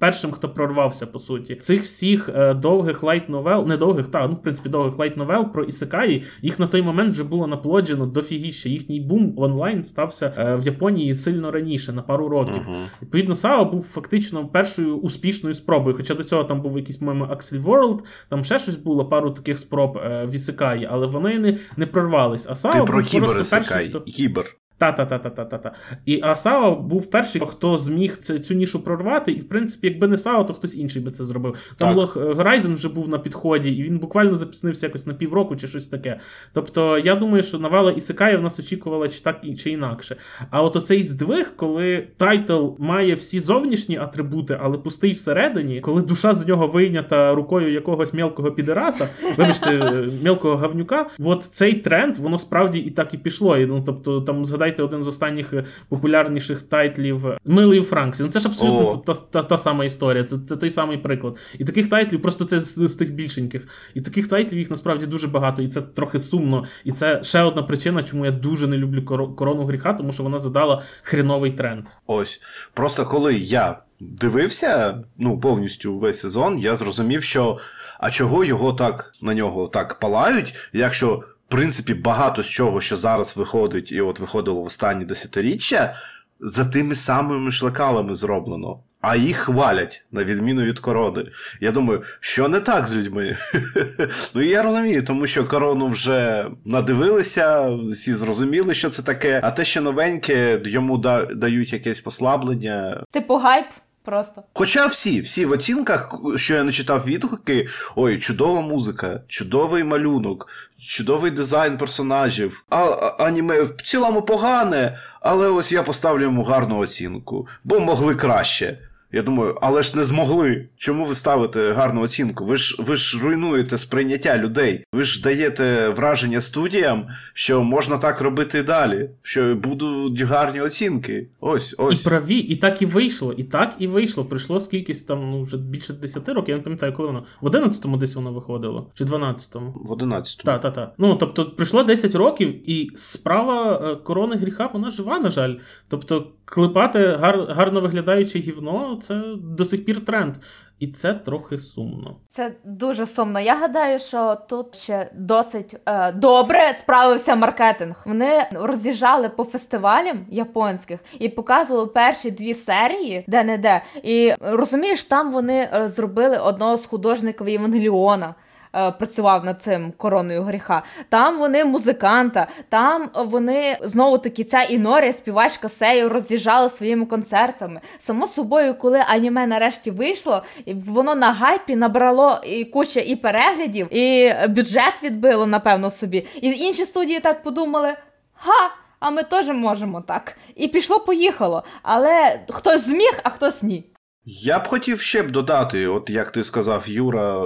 Першим, 0.00 0.32
хто 0.32 0.48
прорвався, 0.48 1.06
по 1.06 1.18
суті. 1.18 1.54
Цих 1.54 1.82
всіх 1.82 2.28
е, 2.28 2.54
довгих 2.54 3.02
лайт-новел, 3.02 3.66
не 3.66 3.76
довгих, 3.76 4.08
та, 4.08 4.26
ну, 4.26 4.34
в 4.34 4.42
принципі, 4.42 4.68
довгих 4.68 4.98
лайт-новел 4.98 5.52
про 5.52 5.64
Ісекаї, 5.64 6.24
їх 6.42 6.58
на 6.58 6.66
той 6.66 6.82
момент 6.82 7.12
вже 7.12 7.24
було 7.24 7.46
наплоджено 7.46 8.06
дофігіще. 8.06 8.70
Їхній 8.70 9.00
бум 9.00 9.34
онлайн 9.36 9.84
стався 9.84 10.34
е, 10.38 10.56
в 10.56 10.66
Японії 10.66 11.14
сильно 11.14 11.50
раніше, 11.50 11.92
на 11.92 12.02
пару 12.02 12.28
років. 12.28 12.68
Uh-huh. 12.68 12.86
Відповідно, 13.02 13.34
Сао 13.34 13.64
був 13.64 13.82
фактично 13.82 14.48
першою 14.48 14.96
успішною 14.96 15.54
спробою. 15.54 15.96
Хоча 15.96 16.14
до 16.14 16.24
цього 16.24 16.44
там 16.44 16.60
був 16.62 16.78
якийсь, 16.78 16.96
по-моєму, 16.96 17.24
Accel 17.24 17.62
World, 17.62 17.98
там 18.28 18.44
ще 18.44 18.58
щось 18.58 18.76
було, 18.76 19.04
пару 19.04 19.30
таких 19.30 19.58
спроб 19.58 19.98
е, 19.98 20.26
в 20.26 20.34
Ісекаї, 20.34 20.88
але 20.90 21.06
вони 21.06 21.38
не 21.38 21.58
не 21.76 21.86
прорвались. 21.86 22.46
А 22.48 22.54
Сао 22.54 22.72
Ти 22.72 22.92
про 22.92 23.02
кібер 23.02 23.40
ісекай. 23.40 23.88
Хто... 23.88 24.00
Кібер. 24.00 24.59
Та-та-та-та-та-та. 24.80 25.72
І 26.06 26.20
а 26.22 26.36
Сао 26.36 26.76
був 26.76 27.10
перший, 27.10 27.42
хто 27.46 27.78
зміг 27.78 28.16
цю, 28.16 28.54
нішу 28.54 28.84
прорвати, 28.84 29.32
і 29.32 29.40
в 29.40 29.48
принципі, 29.48 29.86
якби 29.86 30.08
не 30.08 30.16
Сао, 30.16 30.44
то 30.44 30.54
хтось 30.54 30.76
інший 30.76 31.02
би 31.02 31.10
це 31.10 31.24
зробив. 31.24 31.54
Там 31.76 31.96
Log 31.96 32.16
Horizon 32.16 32.74
вже 32.74 32.88
був 32.88 33.08
на 33.08 33.18
підході, 33.18 33.72
і 33.72 33.82
він 33.82 33.98
буквально 33.98 34.36
запізнився 34.36 34.86
якось 34.86 35.06
на 35.06 35.14
півроку 35.14 35.56
чи 35.56 35.68
щось 35.68 35.88
таке. 35.88 36.20
Тобто, 36.52 36.98
я 36.98 37.14
думаю, 37.14 37.42
що 37.42 37.58
навала 37.58 37.92
Ісикає 37.92 38.36
в 38.36 38.42
нас 38.42 38.58
очікувала 38.58 39.08
чи 39.08 39.20
так, 39.20 39.40
чи 39.58 39.70
інакше. 39.70 40.16
А 40.50 40.62
от 40.62 40.76
оцей 40.76 41.02
здвиг, 41.02 41.52
коли 41.56 42.06
тайтл 42.16 42.68
має 42.78 43.14
всі 43.14 43.40
зовнішні 43.40 43.96
атрибути, 43.96 44.58
але 44.62 44.78
пустий 44.78 45.12
всередині, 45.12 45.80
коли 45.80 46.02
душа 46.02 46.34
з 46.34 46.48
нього 46.48 46.66
вийнята 46.66 47.34
рукою 47.34 47.72
якогось 47.72 48.14
мелкого 48.14 48.52
підераса, 48.52 49.08
вибачте, 49.36 50.02
мелкого 50.22 50.56
гавнюка, 50.56 51.06
от 51.18 51.48
цей 51.52 51.72
тренд, 51.72 52.16
воно 52.16 52.38
справді 52.38 52.78
і 52.78 52.90
так 52.90 53.14
і 53.14 53.18
пішло. 53.18 53.58
І, 53.58 53.66
ну, 53.66 53.82
тобто, 53.86 54.20
там 54.20 54.44
згадай 54.44 54.69
згадайте 54.70 54.82
один 54.82 55.04
з 55.04 55.08
останніх 55.08 55.52
е, 55.52 55.64
популярніших 55.88 56.62
тайтлів 56.62 57.26
Милий 57.44 57.76
у 57.76 57.82
Франксі. 57.82 58.22
Ну 58.22 58.28
це 58.28 58.40
ж 58.40 58.48
абсолютно 58.48 58.96
та, 58.96 59.14
та 59.14 59.42
та, 59.42 59.58
сама 59.58 59.84
історія, 59.84 60.24
це 60.24 60.38
це 60.48 60.56
той 60.56 60.70
самий 60.70 60.98
приклад. 60.98 61.36
І 61.58 61.64
таких 61.64 61.90
тайтлів, 61.90 62.22
просто 62.22 62.44
це 62.44 62.60
з, 62.60 62.88
з 62.88 62.94
тих 62.94 63.12
більшеньких. 63.12 63.68
І 63.94 64.00
таких 64.00 64.28
тайтлів 64.28 64.58
їх 64.58 64.70
насправді 64.70 65.06
дуже 65.06 65.28
багато, 65.28 65.62
і 65.62 65.68
це 65.68 65.80
трохи 65.80 66.18
сумно. 66.18 66.64
І 66.84 66.92
це 66.92 67.22
ще 67.22 67.42
одна 67.42 67.62
причина, 67.62 68.02
чому 68.02 68.24
я 68.24 68.30
дуже 68.30 68.66
не 68.66 68.76
люблю 68.76 69.02
корону 69.36 69.64
гріха, 69.64 69.92
тому 69.92 70.12
що 70.12 70.22
вона 70.22 70.38
задала 70.38 70.82
хреновий 71.02 71.50
тренд. 71.50 71.84
Ось 72.06 72.42
просто 72.74 73.06
коли 73.06 73.34
я 73.34 73.78
дивився 74.00 75.04
ну 75.18 75.40
повністю 75.40 75.98
весь 75.98 76.20
сезон, 76.20 76.58
я 76.58 76.76
зрозумів, 76.76 77.22
що. 77.22 77.58
А 78.02 78.10
чого 78.10 78.44
його 78.44 78.72
так 78.72 79.12
на 79.22 79.34
нього 79.34 79.68
так 79.68 79.98
палають, 80.00 80.54
якщо 80.72 81.22
принципі, 81.50 81.94
багато 81.94 82.42
з 82.42 82.46
чого, 82.46 82.80
що 82.80 82.96
зараз 82.96 83.36
виходить, 83.36 83.92
і 83.92 84.00
от 84.00 84.18
виходило 84.18 84.60
в 84.60 84.66
останні 84.66 85.04
десятиріччя, 85.04 85.94
за 86.40 86.64
тими 86.64 86.94
самими 86.94 87.52
шлакалами 87.52 88.14
зроблено. 88.14 88.80
А 89.00 89.16
їх 89.16 89.36
хвалять, 89.36 90.04
на 90.12 90.24
відміну 90.24 90.62
від 90.62 90.78
корони. 90.78 91.24
Я 91.60 91.72
думаю, 91.72 92.02
що 92.20 92.48
не 92.48 92.60
так 92.60 92.86
з 92.86 92.94
людьми? 92.94 93.36
Ну 94.34 94.42
я 94.42 94.62
розумію, 94.62 95.02
тому 95.02 95.26
що 95.26 95.48
корону 95.48 95.88
вже 95.88 96.46
надивилися, 96.64 97.70
всі 97.70 98.14
зрозуміли, 98.14 98.74
що 98.74 98.90
це 98.90 99.02
таке, 99.02 99.40
а 99.44 99.50
те, 99.50 99.64
що 99.64 99.80
новеньке, 99.80 100.60
йому 100.64 100.98
дають 101.34 101.72
якесь 101.72 102.00
послаблення. 102.00 103.04
Типу 103.10 103.36
гайп. 103.36 103.66
Просто. 104.04 104.42
Хоча 104.54 104.86
всі, 104.86 105.20
всі 105.20 105.44
в 105.44 105.50
оцінках, 105.50 106.14
що 106.36 106.54
я 106.54 106.62
не 106.62 106.72
читав 106.72 107.04
відгуки, 107.04 107.68
ой, 107.96 108.18
чудова 108.18 108.60
музика, 108.60 109.20
чудовий 109.28 109.84
малюнок, 109.84 110.48
чудовий 110.78 111.30
дизайн 111.30 111.78
персонажів, 111.78 112.64
а, 112.70 112.76
а 112.84 113.24
аніме 113.24 113.62
в 113.62 113.82
цілому 113.82 114.22
погане, 114.22 114.98
але 115.20 115.48
ось 115.48 115.72
я 115.72 115.82
поставлю 115.82 116.22
йому 116.22 116.42
гарну 116.42 116.78
оцінку, 116.78 117.48
бо 117.64 117.80
могли 117.80 118.14
краще. 118.14 118.78
Я 119.12 119.22
думаю, 119.22 119.58
але 119.62 119.82
ж 119.82 119.96
не 119.96 120.04
змогли. 120.04 120.68
Чому 120.76 121.04
ви 121.04 121.14
ставите 121.14 121.72
гарну 121.72 122.00
оцінку? 122.00 122.44
Ви 122.44 122.56
ж 122.56 122.76
ви 122.78 122.96
ж 122.96 123.22
руйнуєте 123.22 123.78
сприйняття 123.78 124.38
людей. 124.38 124.84
Ви 124.92 125.04
ж 125.04 125.22
даєте 125.22 125.88
враження 125.88 126.40
студіям, 126.40 127.06
що 127.32 127.62
можна 127.62 127.98
так 127.98 128.20
робити 128.20 128.58
і 128.58 128.62
далі, 128.62 129.10
що 129.22 129.54
будуть 129.54 130.20
гарні 130.20 130.60
оцінки. 130.60 131.28
Ось, 131.40 131.74
ось. 131.78 132.06
І 132.06 132.08
праві, 132.08 132.36
і 132.36 132.56
так 132.56 132.82
і 132.82 132.86
вийшло. 132.86 133.32
І 133.32 133.44
так 133.44 133.74
і 133.78 133.86
вийшло. 133.86 134.24
Прийшло 134.24 134.60
скількись 134.60 135.04
там, 135.04 135.30
ну 135.30 135.42
вже 135.42 135.56
більше 135.56 135.92
10 135.92 136.28
років. 136.28 136.48
Я 136.48 136.56
не 136.56 136.62
пам'ятаю, 136.62 136.92
коли 136.92 137.08
воно. 137.08 137.24
В 137.40 137.46
11-му 137.46 137.96
десь 137.96 138.14
воно 138.14 138.32
виходило. 138.32 138.90
Чи 138.94 139.04
12-му? 139.04 139.70
В 139.84 139.92
11-му. 139.92 140.44
Так, 140.44 140.60
так, 140.60 140.74
так. 140.74 140.94
Ну 140.98 141.14
тобто, 141.14 141.44
прийшло 141.44 141.82
10 141.82 142.14
років, 142.14 142.70
і 142.70 142.90
справа 142.94 143.82
е, 143.84 143.96
корони 143.96 144.36
гріха, 144.36 144.70
вона 144.72 144.90
жива, 144.90 145.18
на 145.18 145.30
жаль. 145.30 145.54
Тобто, 145.88 146.26
клепати 146.44 147.06
гар, 147.06 147.46
гарно 147.48 147.80
виглядаюче 147.80 148.38
гівно 148.38 148.99
це 149.00 149.22
до 149.42 149.64
сих 149.64 149.84
пір 149.84 150.04
тренд. 150.04 150.34
І 150.78 150.86
це 150.86 151.14
трохи 151.14 151.58
сумно. 151.58 152.16
Це 152.28 152.52
дуже 152.64 153.06
сумно. 153.06 153.40
Я 153.40 153.56
гадаю, 153.56 153.98
що 153.98 154.36
тут 154.48 154.76
ще 154.76 155.10
досить 155.14 155.76
е, 155.86 156.12
добре 156.12 156.72
справився 156.74 157.36
маркетинг. 157.36 158.02
Вони 158.06 158.46
роз'їжджали 158.52 159.28
по 159.28 159.44
фестивалям 159.44 160.26
японських 160.30 161.00
і 161.18 161.28
показували 161.28 161.86
перші 161.86 162.30
дві 162.30 162.54
серії, 162.54 163.24
де 163.28 163.44
не 163.44 163.58
де. 163.58 163.82
І 164.02 164.32
розумієш, 164.40 165.04
там 165.04 165.32
вони 165.32 165.68
е, 165.74 165.88
зробили 165.88 166.38
одного 166.38 166.76
з 166.76 166.86
художників 166.86 167.48
Євангеліона. 167.48 168.34
Е, 168.76 168.90
працював 168.90 169.44
над 169.44 169.62
цим 169.62 169.92
короною 169.96 170.42
гріха. 170.42 170.82
Там 171.08 171.38
вони 171.38 171.64
музиканта, 171.64 172.46
там 172.68 173.10
вони 173.14 173.78
знову 173.82 174.18
таки 174.18 174.44
ця 174.44 174.62
Інорія, 174.62 175.12
співачка 175.12 175.68
Сею, 175.68 176.08
роз'їжджала 176.08 176.68
своїми 176.68 177.06
концертами. 177.06 177.80
Само 177.98 178.26
собою, 178.26 178.74
коли 178.74 179.04
аніме 179.06 179.46
нарешті 179.46 179.90
вийшло, 179.90 180.42
воно 180.86 181.14
на 181.14 181.32
гайпі 181.32 181.76
набрало 181.76 182.40
і 182.44 182.64
куча 182.64 183.00
і 183.00 183.16
переглядів, 183.16 183.94
і 183.94 184.34
бюджет 184.48 184.94
відбило, 185.02 185.46
напевно, 185.46 185.90
собі. 185.90 186.26
І 186.40 186.50
інші 186.50 186.86
студії 186.86 187.20
так 187.20 187.42
подумали: 187.42 187.94
ха! 188.34 188.70
А 189.00 189.10
ми 189.10 189.22
теж 189.22 189.48
можемо 189.48 190.00
так. 190.00 190.36
І 190.54 190.68
пішло-поїхало. 190.68 191.64
Але 191.82 192.40
хтось 192.48 192.84
зміг, 192.84 193.20
а 193.24 193.30
хтось 193.30 193.62
ні. 193.62 193.84
Я 194.24 194.58
б 194.58 194.66
хотів 194.66 195.00
ще 195.00 195.22
б 195.22 195.30
додати, 195.30 195.86
от 195.86 196.10
як 196.10 196.30
ти 196.30 196.44
сказав, 196.44 196.84
Юра 196.88 197.44